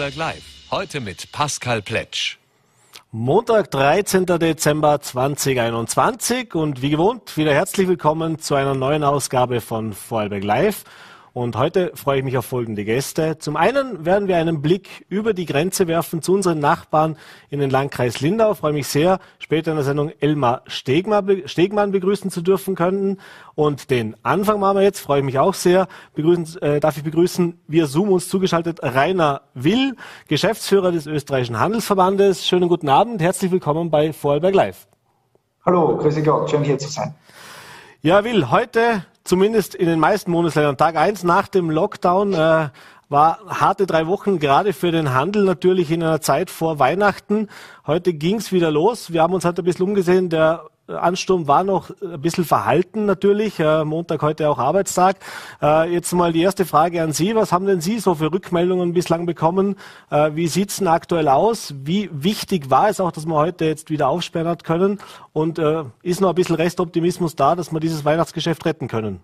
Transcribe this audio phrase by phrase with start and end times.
[0.00, 0.42] Vorarlberg Live.
[0.70, 2.38] Heute mit Pascal Pletsch.
[3.12, 4.24] Montag, 13.
[4.24, 10.84] Dezember 2021 und wie gewohnt wieder herzlich willkommen zu einer neuen Ausgabe von Vorarlberg Live.
[11.32, 13.38] Und heute freue ich mich auf folgende Gäste.
[13.38, 17.16] Zum einen werden wir einen Blick über die Grenze werfen zu unseren Nachbarn
[17.50, 18.52] in den Landkreis Lindau.
[18.52, 23.20] Ich freue mich sehr, später in der Sendung Elmar Stegmann begrüßen zu dürfen können.
[23.54, 25.86] Und den Anfang machen wir jetzt, freue ich mich auch sehr.
[26.14, 32.44] Begrüßen, äh, darf ich begrüßen via Zoom uns zugeschaltet Rainer Will, Geschäftsführer des Österreichischen Handelsverbandes.
[32.44, 34.88] Schönen guten Abend, herzlich willkommen bei Vorarlberg Live.
[35.64, 37.14] Hallo, grüße Gott, schön hier zu sein.
[38.02, 40.76] Ja, Will, heute zumindest in den meisten Bundesländern.
[40.76, 42.68] Tag eins nach dem Lockdown äh,
[43.08, 47.48] war harte drei Wochen, gerade für den Handel natürlich in einer Zeit vor Weihnachten.
[47.86, 49.12] Heute ging's wieder los.
[49.12, 50.28] Wir haben uns halt ein bisschen umgesehen.
[50.30, 50.64] Der
[50.98, 53.58] Ansturm war noch ein bisschen verhalten natürlich.
[53.58, 55.16] Montag heute auch Arbeitstag.
[55.62, 57.34] Äh, jetzt mal die erste Frage an Sie.
[57.34, 59.76] Was haben denn Sie so für Rückmeldungen bislang bekommen?
[60.10, 61.74] Äh, wie sieht's denn aktuell aus?
[61.82, 64.98] Wie wichtig war es auch, dass wir heute jetzt wieder aufsperren hat können?
[65.32, 69.20] Und äh, ist noch ein bisschen Restoptimismus da, dass wir dieses Weihnachtsgeschäft retten können?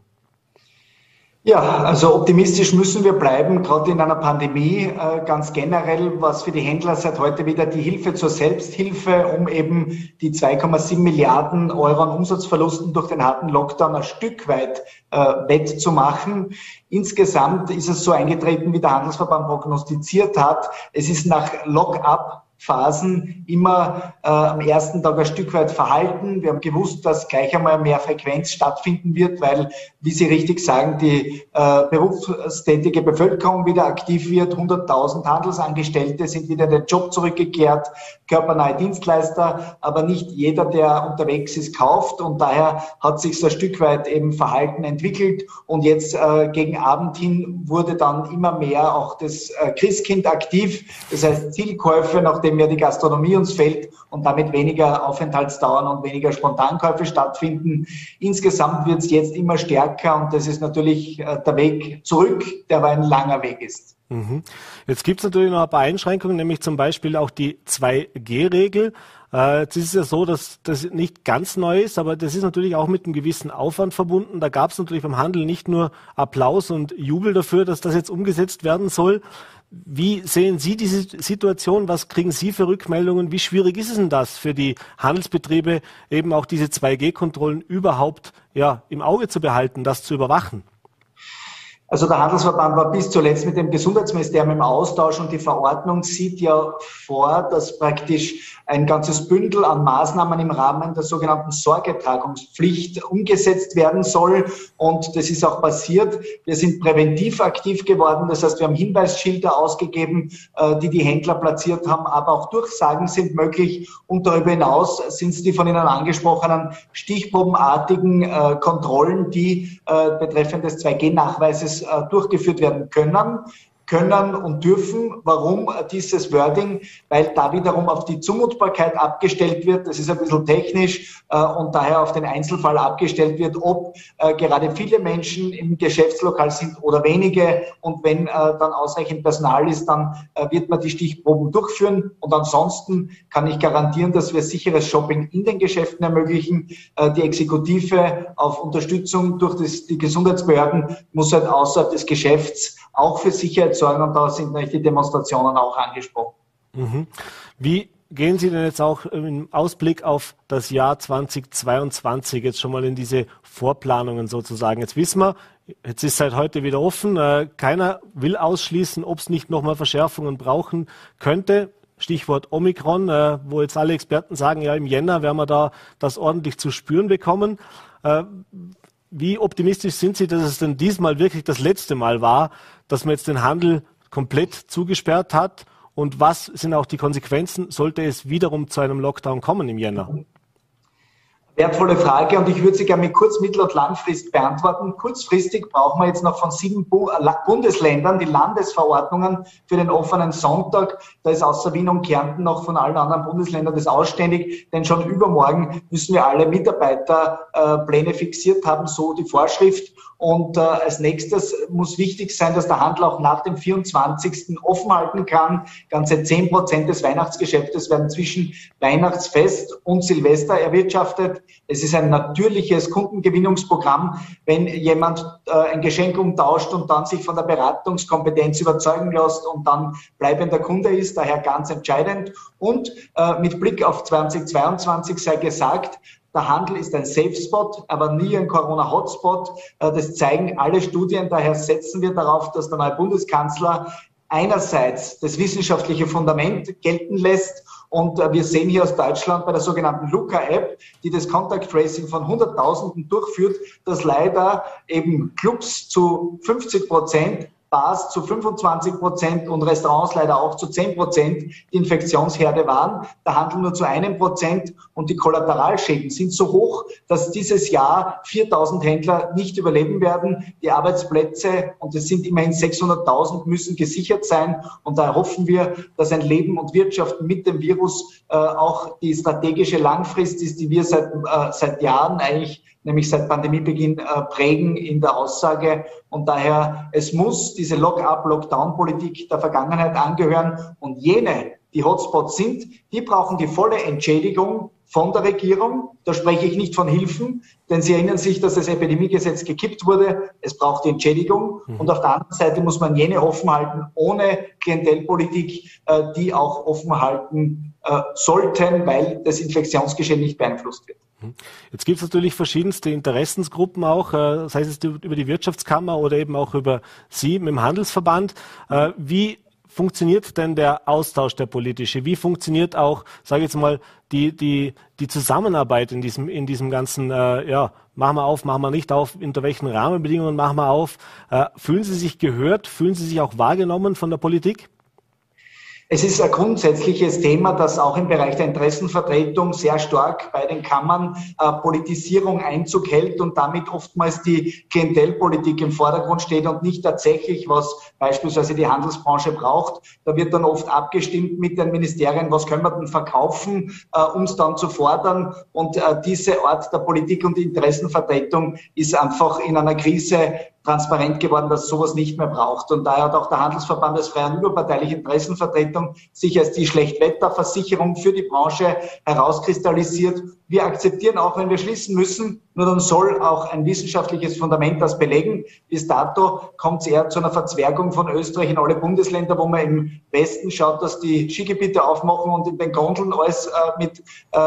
[1.49, 4.79] Ja, also optimistisch müssen wir bleiben, gerade in einer Pandemie.
[4.87, 9.47] Äh, ganz generell, was für die Händler seit heute wieder die Hilfe zur Selbsthilfe, um
[9.47, 15.19] eben die 2,7 Milliarden Euro an Umsatzverlusten durch den harten Lockdown ein Stück weit äh,
[15.47, 16.53] wettzumachen.
[16.89, 20.69] Insgesamt ist es so eingetreten, wie der Handelsverband prognostiziert hat.
[20.93, 26.43] Es ist nach Lock-up Phasen immer äh, am ersten Tag ein Stück weit verhalten.
[26.43, 29.69] Wir haben gewusst, dass gleich einmal mehr Frequenz stattfinden wird, weil,
[30.01, 34.55] wie Sie richtig sagen, die äh, berufstätige Bevölkerung wieder aktiv wird.
[34.55, 37.89] 100.000 Handelsangestellte sind wieder in den Job zurückgekehrt,
[38.29, 42.21] körpernahe Dienstleister, aber nicht jeder, der unterwegs ist, kauft.
[42.21, 45.45] Und daher hat sich so ein Stück weit eben Verhalten entwickelt.
[45.67, 50.84] Und jetzt äh, gegen Abend hin wurde dann immer mehr auch das äh, Christkind aktiv.
[51.11, 56.05] Das heißt, Zielkäufe, nach nachdem ja die Gastronomie uns fällt und damit weniger Aufenthaltsdauern und
[56.05, 57.87] weniger Spontankäufe stattfinden.
[58.21, 62.79] Insgesamt wird es jetzt immer stärker und das ist natürlich äh, der Weg zurück, der
[62.79, 63.97] aber ein langer Weg ist.
[64.09, 64.45] Mhm.
[64.87, 68.93] Jetzt gibt es natürlich noch ein paar Einschränkungen, nämlich zum Beispiel auch die 2G-Regel.
[69.32, 72.42] Äh, jetzt ist es ja so, dass das nicht ganz neu ist, aber das ist
[72.42, 74.41] natürlich auch mit einem gewissen Aufwand verbunden.
[74.41, 78.10] Da gab es natürlich beim Handel nicht nur Applaus und Jubel dafür, dass das jetzt
[78.10, 79.20] umgesetzt werden soll.
[79.70, 81.88] Wie sehen Sie diese Situation?
[81.88, 83.32] Was kriegen Sie für Rückmeldungen?
[83.32, 88.82] Wie schwierig ist es denn das für die Handelsbetriebe, eben auch diese 2G-Kontrollen überhaupt ja,
[88.88, 90.62] im Auge zu behalten, das zu überwachen?
[91.89, 96.41] Also der Handelsverband war bis zuletzt mit dem Gesundheitsministerium im Austausch und die Verordnung sieht
[96.41, 103.77] ja vor, dass praktisch ein ganzes Bündel an Maßnahmen im Rahmen der sogenannten Sorgetragungspflicht umgesetzt
[103.77, 104.47] werden soll.
[104.77, 106.19] Und das ist auch passiert.
[106.45, 108.29] Wir sind präventiv aktiv geworden.
[108.29, 113.07] Das heißt, wir haben Hinweisschilder ausgegeben, äh, die die Händler platziert haben, aber auch Durchsagen
[113.07, 113.89] sind möglich.
[114.09, 120.65] Und darüber hinaus sind es die von Ihnen angesprochenen stichprobenartigen äh, Kontrollen, die äh, betreffend
[120.65, 121.75] des 2G-Nachweises äh,
[122.10, 123.41] durchgeführt werden können
[123.87, 125.21] können und dürfen.
[125.25, 126.81] Warum dieses Wording?
[127.09, 129.87] Weil da wiederum auf die Zumutbarkeit abgestellt wird.
[129.87, 134.35] Das ist ein bisschen technisch äh, und daher auf den Einzelfall abgestellt wird, ob äh,
[134.35, 137.63] gerade viele Menschen im Geschäftslokal sind oder wenige.
[137.81, 142.11] Und wenn äh, dann ausreichend Personal ist, dann äh, wird man die Stichproben durchführen.
[142.21, 146.69] Und ansonsten kann ich garantieren, dass wir sicheres Shopping in den Geschäften ermöglichen.
[146.97, 153.19] Äh, die Exekutive auf Unterstützung durch das, die Gesundheitsbehörden muss halt außerhalb des Geschäfts auch
[153.19, 156.34] für Sicherheit sorgen und da sind natürlich die Demonstrationen auch angesprochen.
[156.75, 157.06] Mhm.
[157.59, 162.84] Wie gehen Sie denn jetzt auch im Ausblick auf das Jahr 2022 jetzt schon mal
[162.84, 164.81] in diese Vorplanungen sozusagen?
[164.81, 165.37] Jetzt wissen wir,
[165.84, 167.16] jetzt ist seit heute wieder offen.
[167.16, 170.87] Äh, keiner will ausschließen, ob es nicht nochmal Verschärfungen brauchen
[171.19, 171.72] könnte.
[171.98, 176.19] Stichwort Omikron, äh, wo jetzt alle Experten sagen, ja, im Jänner werden wir da das
[176.19, 177.58] ordentlich zu spüren bekommen.
[178.02, 178.25] Äh,
[179.11, 182.50] wie optimistisch sind Sie, dass es denn diesmal wirklich das letzte Mal war,
[182.88, 185.67] dass man jetzt den Handel komplett zugesperrt hat?
[185.94, 190.09] Und was sind auch die Konsequenzen, sollte es wiederum zu einem Lockdown kommen im Jänner?
[191.56, 194.94] Wertvolle Frage und ich würde sie gerne mit kurz-, mittel- und langfristig beantworten.
[194.99, 200.99] Kurzfristig brauchen wir jetzt noch von sieben äh, Bundesländern die Landesverordnungen für den offenen Sonntag.
[201.23, 205.06] Da ist außer Wien und Kärnten noch von allen anderen Bundesländern das ausständig, denn schon
[205.06, 209.94] übermorgen müssen wir alle Mitarbeiterpläne fixiert haben, so die Vorschrift.
[210.19, 214.57] Und äh, als nächstes muss wichtig sein, dass der Handel auch nach dem 24.
[214.63, 215.67] offen halten kann.
[215.91, 221.43] Ganze 10 Prozent des Weihnachtsgeschäftes werden zwischen Weihnachtsfest und Silvester erwirtschaftet.
[221.69, 224.21] Es ist ein natürliches Kundengewinnungsprogramm.
[224.47, 229.67] Wenn jemand äh, ein Geschenk umtauscht und dann sich von der Beratungskompetenz überzeugen lässt und
[229.67, 232.33] dann bleibender Kunde ist, daher ganz entscheidend.
[232.59, 235.99] Und äh, mit Blick auf 2022 sei gesagt,
[236.37, 239.50] der Handel ist ein Safe Spot, aber nie ein Corona-Hotspot.
[239.81, 241.29] Äh, das zeigen alle Studien.
[241.29, 243.93] Daher setzen wir darauf, dass der neue Bundeskanzler
[244.29, 249.61] einerseits das wissenschaftliche Fundament gelten lässt und äh, wir sehen hier aus Deutschland bei der
[249.61, 256.89] sogenannten Luca-App, die das Contact Tracing von Hunderttausenden durchführt, dass leider eben Clubs zu 50
[256.89, 263.06] Prozent Bars zu 25 Prozent und Restaurants leider auch zu 10 Prozent die Infektionsherde waren,
[263.26, 268.23] der Handel nur zu einem Prozent und die Kollateralschäden sind so hoch, dass dieses Jahr
[268.25, 270.55] 4000 Händler nicht überleben werden.
[270.62, 276.12] Die Arbeitsplätze, und es sind immerhin 600.000, müssen gesichert sein und da hoffen wir, dass
[276.12, 280.82] ein Leben und Wirtschaft mit dem Virus äh, auch die strategische Langfrist ist, die wir
[280.82, 285.85] seit, äh, seit Jahren eigentlich nämlich seit Pandemiebeginn äh, prägen in der Aussage.
[286.09, 290.59] Und daher, es muss diese Lock-up, Lockdown-Politik der Vergangenheit angehören.
[290.81, 295.91] Und jene, die Hotspots sind, die brauchen die volle Entschädigung von der Regierung.
[296.05, 300.31] Da spreche ich nicht von Hilfen, denn Sie erinnern sich, dass das Epidemiegesetz gekippt wurde.
[300.41, 301.61] Es braucht die Entschädigung.
[301.67, 301.81] Mhm.
[301.81, 306.67] Und auf der anderen Seite muss man jene offen halten, ohne Klientelpolitik, äh, die auch
[306.67, 310.99] offen halten äh, sollten, weil das Infektionsgeschehen nicht beeinflusst wird.
[311.21, 311.35] Mhm.
[311.73, 316.37] Jetzt gibt es natürlich verschiedenste Interessensgruppen auch, äh, sei es über die Wirtschaftskammer oder eben
[316.37, 318.35] auch über Sie mit dem Handelsverband.
[318.97, 319.39] Wie
[319.76, 322.06] funktioniert denn der Austausch der politische?
[322.06, 323.78] Wie funktioniert auch, sage ich jetzt mal,
[324.11, 328.62] die, die, die Zusammenarbeit in diesem, in diesem ganzen, äh, ja, machen wir auf, machen
[328.62, 330.96] wir nicht auf, unter welchen Rahmenbedingungen machen wir auf?
[331.28, 332.67] Äh, fühlen Sie sich gehört?
[332.67, 334.70] Fühlen Sie sich auch wahrgenommen von der Politik?
[335.88, 340.61] Es ist ein grundsätzliches Thema, das auch im Bereich der Interessenvertretung sehr stark bei den
[340.65, 346.83] Kammern äh, Politisierung Einzug hält und damit oftmals die Klientelpolitik im Vordergrund steht und nicht
[346.83, 350.00] tatsächlich, was beispielsweise die Handelsbranche braucht.
[350.05, 354.25] Da wird dann oft abgestimmt mit den Ministerien, was können wir denn verkaufen, äh, um
[354.25, 355.37] es dann zu fordern.
[355.53, 360.35] Und äh, diese Art der Politik und Interessenvertretung ist einfach in einer Krise
[360.67, 362.71] transparent geworden, dass sowas nicht mehr braucht.
[362.71, 367.97] Und daher hat auch der Handelsverband als freie und überparteiliche Interessenvertretung sich als die Schlechtwetterversicherung
[367.97, 368.77] für die Branche
[369.07, 370.23] herauskristallisiert.
[370.49, 374.99] Wir akzeptieren auch, wenn wir schließen müssen, nur dann soll auch ein wissenschaftliches Fundament das
[374.99, 375.45] belegen.
[375.69, 379.61] Bis dato kommt es eher zu einer Verzwergung von Österreich in alle Bundesländer, wo man
[379.61, 384.03] im Westen schaut, dass die Skigebiete aufmachen und in den Gondeln alles äh, mit,
[384.33, 384.41] äh,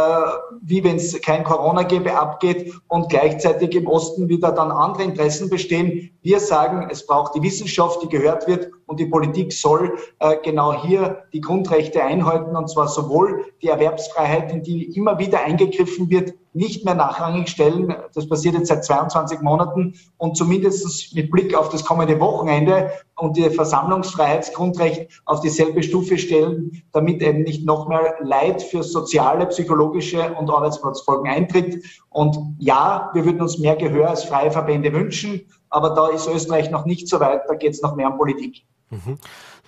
[0.61, 5.49] wie wenn es kein Corona gäbe, abgeht und gleichzeitig im Osten wieder dann andere Interessen
[5.49, 6.08] bestehen.
[6.21, 10.73] Wir sagen, es braucht die Wissenschaft, die gehört wird und die Politik soll äh, genau
[10.73, 16.33] hier die Grundrechte einhalten und zwar sowohl die Erwerbsfreiheit, in die immer wieder eingegriffen wird,
[16.53, 17.95] nicht mehr nachrangig stellen.
[18.13, 23.37] Das passiert jetzt seit 22 Monaten und zumindest mit Blick auf das kommende Wochenende und
[23.37, 30.33] die Versammlungsfreiheitsgrundrecht auf dieselbe Stufe stellen, damit eben nicht noch mehr Leid für soziale, psychologische
[30.33, 31.83] und Arbeitsplatzfolgen eintritt.
[32.09, 36.69] Und ja, wir würden uns mehr Gehör als freie Verbände wünschen, aber da ist Österreich
[36.69, 38.63] noch nicht so weit, da geht es noch mehr um Politik.
[38.89, 39.17] Mhm.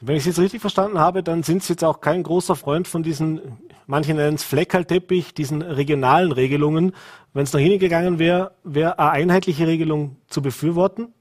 [0.01, 2.87] Wenn ich Sie jetzt richtig verstanden habe, dann sind Sie jetzt auch kein großer Freund
[2.87, 6.93] von diesen, manche nennen es Fleckerlteppich, diesen regionalen Regelungen.
[7.33, 11.13] Wenn es nach Ihnen gegangen wäre, wäre eine einheitliche Regelung zu befürworten?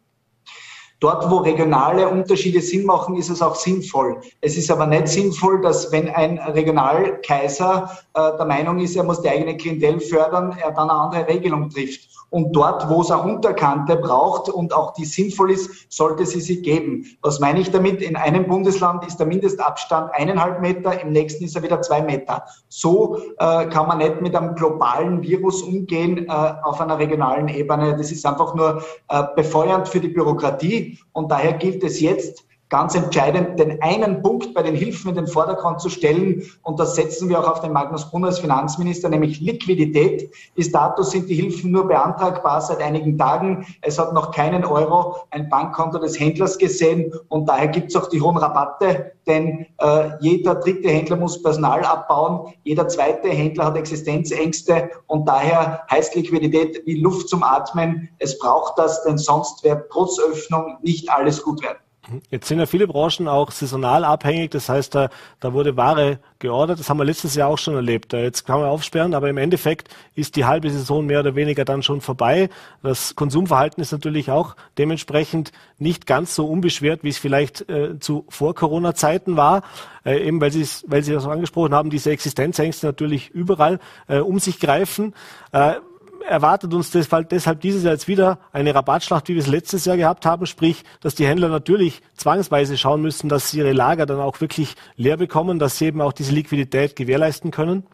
[0.99, 4.21] Dort, wo regionale Unterschiede Sinn machen, ist es auch sinnvoll.
[4.43, 9.23] Es ist aber nicht sinnvoll, dass wenn ein Regionalkaiser äh, der Meinung ist, er muss
[9.23, 12.10] die eigene Klientel fördern, er dann eine andere Regelung trifft.
[12.31, 16.63] Und dort, wo es eine Unterkante braucht und auch die sinnvoll ist, sollte sie sie
[16.63, 17.05] geben.
[17.23, 18.01] Was meine ich damit?
[18.03, 22.45] In einem Bundesland ist der Mindestabstand eineinhalb Meter, im nächsten ist er wieder zwei Meter.
[22.69, 27.97] So äh, kann man nicht mit einem globalen Virus umgehen äh, auf einer regionalen Ebene.
[27.97, 30.99] Das ist einfach nur äh, befeuernd für die Bürokratie.
[31.13, 35.27] Und daher gilt es jetzt, ganz entscheidend, den einen Punkt bei den Hilfen in den
[35.27, 36.43] Vordergrund zu stellen.
[36.63, 40.31] Und das setzen wir auch auf den Magnus Brunner als Finanzminister, nämlich Liquidität.
[40.55, 43.67] Bis dato sind die Hilfen nur beantragbar seit einigen Tagen.
[43.83, 47.13] Es hat noch keinen Euro ein Bankkonto des Händlers gesehen.
[47.29, 51.85] Und daher gibt es auch die hohen Rabatte, denn äh, jeder dritte Händler muss Personal
[51.85, 52.55] abbauen.
[52.63, 54.91] Jeder zweite Händler hat Existenzängste.
[55.09, 58.09] Und daher heißt Liquidität wie Luft zum Atmen.
[58.19, 61.79] Es braucht das, denn sonst wird trotz Öffnung nicht alles gut werden.
[62.31, 66.81] Jetzt sind ja viele Branchen auch saisonal abhängig, das heißt, da, da wurde Ware geordert,
[66.81, 68.15] das haben wir letztes Jahr auch schon erlebt.
[68.15, 71.83] Jetzt kann man aufsperren, aber im Endeffekt ist die halbe Saison mehr oder weniger dann
[71.83, 72.49] schon vorbei.
[72.83, 78.25] Das Konsumverhalten ist natürlich auch dementsprechend nicht ganz so unbeschwert, wie es vielleicht äh, zu
[78.31, 79.63] Vor-Corona-Zeiten war,
[80.05, 83.79] äh, eben weil Sie weil Sie das angesprochen haben, diese Existenzängste natürlich überall
[84.09, 85.15] äh, um sich greifen.
[86.27, 89.97] Erwartet uns deshalb, deshalb dieses Jahr jetzt wieder eine Rabattschlacht, wie wir es letztes Jahr
[89.97, 94.21] gehabt haben, sprich, dass die Händler natürlich zwangsweise schauen müssen, dass sie ihre Lager dann
[94.21, 97.85] auch wirklich leer bekommen, dass sie eben auch diese Liquidität gewährleisten können?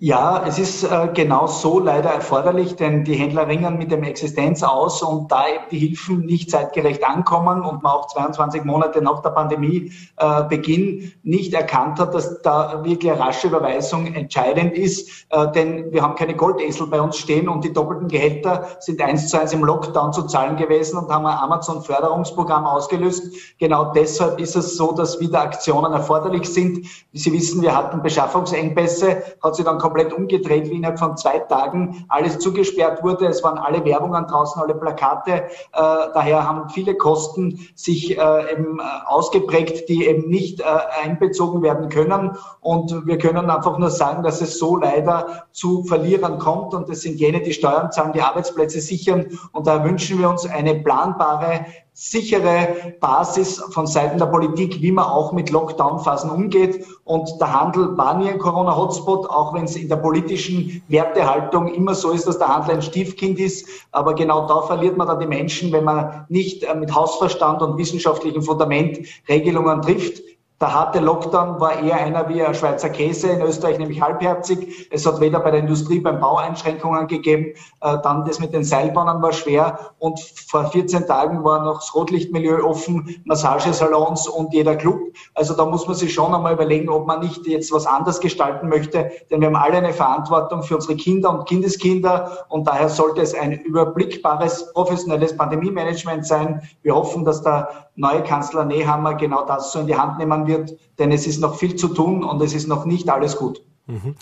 [0.00, 4.62] Ja, es ist äh, genau so leider erforderlich, denn die Händler ringen mit dem Existenz
[4.62, 9.22] aus und da eben die Hilfen nicht zeitgerecht ankommen und man auch 22 Monate nach
[9.22, 15.50] der Pandemie äh, nicht erkannt hat, dass da wirklich eine rasche Überweisung entscheidend ist, äh,
[15.50, 19.40] denn wir haben keine Goldesel bei uns stehen und die doppelten Gehälter sind eins zu
[19.40, 23.34] eins im Lockdown zu zahlen gewesen und haben ein Amazon-Förderungsprogramm ausgelöst.
[23.58, 26.86] Genau deshalb ist es so, dass wieder Aktionen erforderlich sind.
[27.12, 32.04] Sie wissen, wir hatten Beschaffungsengpässe, hat sich dann komplett umgedreht, wie innerhalb von zwei Tagen
[32.08, 33.26] alles zugesperrt wurde.
[33.26, 35.32] Es waren alle Werbungen draußen, alle Plakate.
[35.32, 40.62] Äh, daher haben viele Kosten sich äh, eben äh, ausgeprägt, die eben nicht
[41.02, 42.36] einbezogen werden können.
[42.60, 46.74] Und wir können einfach nur sagen, dass es so leider zu Verlierern kommt.
[46.74, 49.26] Und das sind jene, die Steuern zahlen, die Arbeitsplätze sichern.
[49.52, 51.64] Und da wünschen wir uns eine planbare
[52.00, 56.86] sichere Basis von Seiten der Politik, wie man auch mit Lockdown-Phasen umgeht.
[57.02, 61.96] Und der Handel war nie ein Corona-Hotspot, auch wenn es in der politischen Wertehaltung immer
[61.96, 63.66] so ist, dass der Handel ein Stiefkind ist.
[63.90, 67.76] Aber genau da verliert man dann die Menschen, wenn man nicht äh, mit Hausverstand und
[67.76, 70.22] wissenschaftlichem Fundament Regelungen trifft.
[70.60, 74.88] Der harte Lockdown war eher einer wie ein Schweizer Käse, in Österreich nämlich halbherzig.
[74.90, 78.64] Es hat weder bei der Industrie beim Bau Einschränkungen gegeben, äh, dann das mit den
[78.64, 84.74] Seilbahnen war schwer und vor 14 Tagen war noch das Rotlichtmilieu offen, Massagesalons und jeder
[84.74, 84.98] Club.
[85.34, 88.68] Also da muss man sich schon einmal überlegen, ob man nicht jetzt was anders gestalten
[88.68, 93.20] möchte, denn wir haben alle eine Verantwortung für unsere Kinder und Kindeskinder und daher sollte
[93.20, 96.62] es ein überblickbares, professionelles Pandemie-Management sein.
[96.82, 100.76] Wir hoffen, dass der neue Kanzler Nehammer genau das so in die Hand nehmen wird,
[100.98, 103.62] denn es ist noch viel zu tun und es ist noch nicht alles gut.
[103.88, 104.16] Mhm.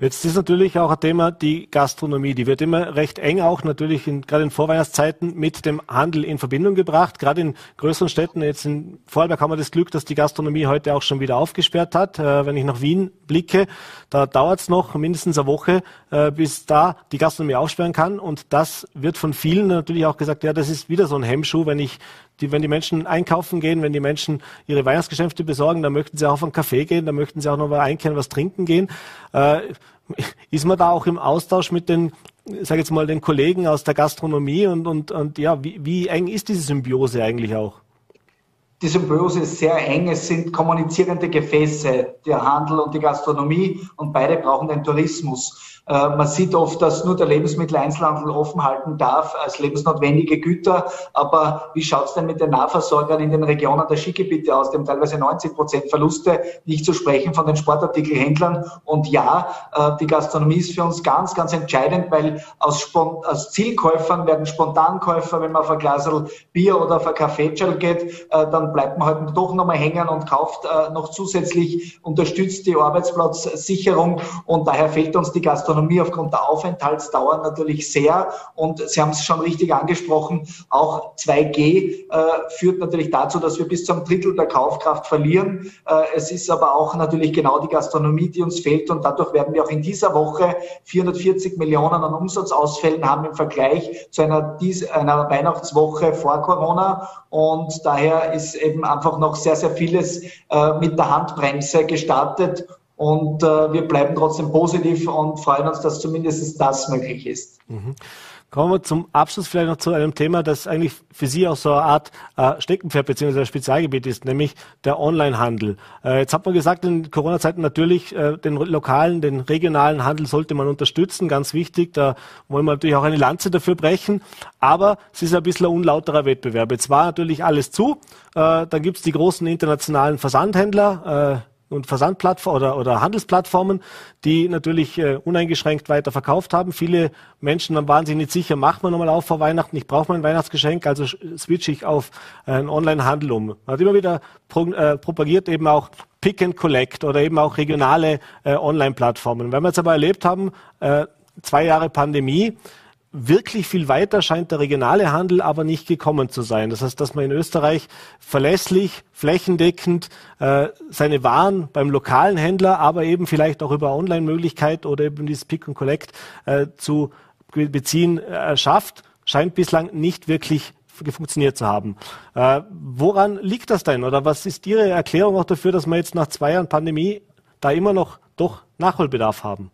[0.00, 2.34] Jetzt ist natürlich auch ein Thema die Gastronomie.
[2.34, 6.38] Die wird immer recht eng auch natürlich in, gerade in Vorweihnachtszeiten mit dem Handel in
[6.38, 7.18] Verbindung gebracht.
[7.18, 10.94] Gerade in größeren Städten, jetzt in Vorarlberg haben wir das Glück, dass die Gastronomie heute
[10.94, 12.18] auch schon wieder aufgesperrt hat.
[12.18, 13.66] Äh, wenn ich nach Wien blicke,
[14.08, 18.18] da dauert es noch mindestens eine Woche, äh, bis da die Gastronomie aufsperren kann.
[18.18, 21.66] Und das wird von vielen natürlich auch gesagt, ja, das ist wieder so ein Hemmschuh,
[21.66, 21.98] wenn ich
[22.40, 26.26] die, wenn die Menschen einkaufen gehen, wenn die Menschen ihre Weihnachtsgeschäfte besorgen, dann möchten sie
[26.26, 28.88] auch auf einen Kaffee gehen, dann möchten sie auch noch mal einkehren, was trinken gehen.
[29.32, 29.60] Äh,
[30.50, 32.12] ist man da auch im Austausch mit den,
[32.62, 36.26] sag jetzt mal, den Kollegen aus der Gastronomie und, und, und ja, wie, wie eng
[36.26, 37.80] ist diese Symbiose eigentlich auch?
[38.82, 40.08] Die Symbiose ist sehr eng.
[40.08, 45.69] Es sind kommunizierende Gefäße, der Handel und die Gastronomie und beide brauchen den Tourismus.
[45.86, 50.86] Äh, man sieht oft, dass nur der Lebensmitteleinzelhandel offen halten darf als lebensnotwendige Güter.
[51.14, 54.72] Aber wie schaut es denn mit den Nahversorgern in den Regionen der Skigebiete aus?
[54.72, 58.64] Haben teilweise 90 Prozent Verluste, nicht zu sprechen von den Sportartikelhändlern.
[58.84, 64.26] Und ja, äh, die Gastronomie ist für uns ganz, ganz entscheidend, weil aus, aus Zielkäufern
[64.26, 66.08] werden Spontankäufer, wenn man auf ein Glas
[66.52, 70.28] Bier oder auf ein Kaffeetschal geht, äh, dann bleibt man halt doch nochmal hängen und
[70.28, 76.48] kauft noch zusätzlich, unterstützt die Arbeitsplatzsicherung und daher fehlt uns die Gastronomie Gastronomie aufgrund der
[76.48, 78.32] Aufenthaltsdauer natürlich sehr.
[78.56, 83.68] Und Sie haben es schon richtig angesprochen, auch 2G äh, führt natürlich dazu, dass wir
[83.68, 85.70] bis zu einem Drittel der Kaufkraft verlieren.
[85.86, 88.90] Äh, es ist aber auch natürlich genau die Gastronomie, die uns fehlt.
[88.90, 94.08] Und dadurch werden wir auch in dieser Woche 440 Millionen an Umsatzausfällen haben im Vergleich
[94.10, 94.58] zu einer,
[94.92, 97.08] einer Weihnachtswoche vor Corona.
[97.30, 102.66] Und daher ist eben einfach noch sehr, sehr vieles äh, mit der Handbremse gestartet.
[103.00, 107.58] Und äh, wir bleiben trotzdem positiv und freuen uns, dass zumindest das möglich ist.
[107.66, 107.94] Mhm.
[108.50, 111.72] Kommen wir zum Abschluss vielleicht noch zu einem Thema, das eigentlich für Sie auch so
[111.72, 113.46] eine Art äh, Steckenpferd bzw.
[113.46, 114.54] Spezialgebiet ist, nämlich
[114.84, 115.78] der Onlinehandel.
[116.04, 120.52] Äh, jetzt hat man gesagt, in Corona-Zeiten natürlich äh, den lokalen, den regionalen Handel sollte
[120.52, 121.94] man unterstützen, ganz wichtig.
[121.94, 122.16] Da
[122.48, 124.20] wollen wir natürlich auch eine Lanze dafür brechen.
[124.58, 126.70] Aber es ist ein bisschen ein unlauterer Wettbewerb.
[126.70, 127.96] Jetzt war natürlich alles zu.
[128.34, 133.80] Äh, dann gibt's die großen internationalen Versandhändler, äh, und Versandplattformen oder, oder Handelsplattformen,
[134.24, 136.72] die natürlich äh, uneingeschränkt weiter verkauft haben.
[136.72, 137.10] Viele
[137.40, 140.86] Menschen waren sich nicht sicher, macht man nochmal auf vor Weihnachten, ich brauche mein Weihnachtsgeschenk,
[140.86, 142.10] also switche ich auf
[142.46, 143.46] äh, einen Online-Handel um.
[143.46, 147.56] Man hat immer wieder pro, äh, propagiert eben auch Pick and Collect oder eben auch
[147.56, 149.52] regionale äh, Online-Plattformen.
[149.52, 150.50] Wenn wir jetzt aber erlebt haben,
[150.80, 151.06] äh,
[151.42, 152.58] zwei Jahre Pandemie,
[153.12, 156.70] wirklich viel weiter scheint der regionale Handel aber nicht gekommen zu sein.
[156.70, 157.88] Das heißt, dass man in Österreich
[158.20, 165.04] verlässlich, flächendeckend äh, seine Waren beim lokalen Händler, aber eben vielleicht auch über Online-Möglichkeit oder
[165.04, 166.12] eben dieses Pick and Collect
[166.46, 167.10] äh, zu
[167.52, 170.72] beziehen äh, schafft, scheint bislang nicht wirklich
[171.10, 171.96] funktioniert zu haben.
[172.34, 174.04] Äh, woran liegt das denn?
[174.04, 177.22] Oder was ist Ihre Erklärung auch dafür, dass wir jetzt nach zwei Jahren Pandemie
[177.60, 179.70] da immer noch doch Nachholbedarf haben?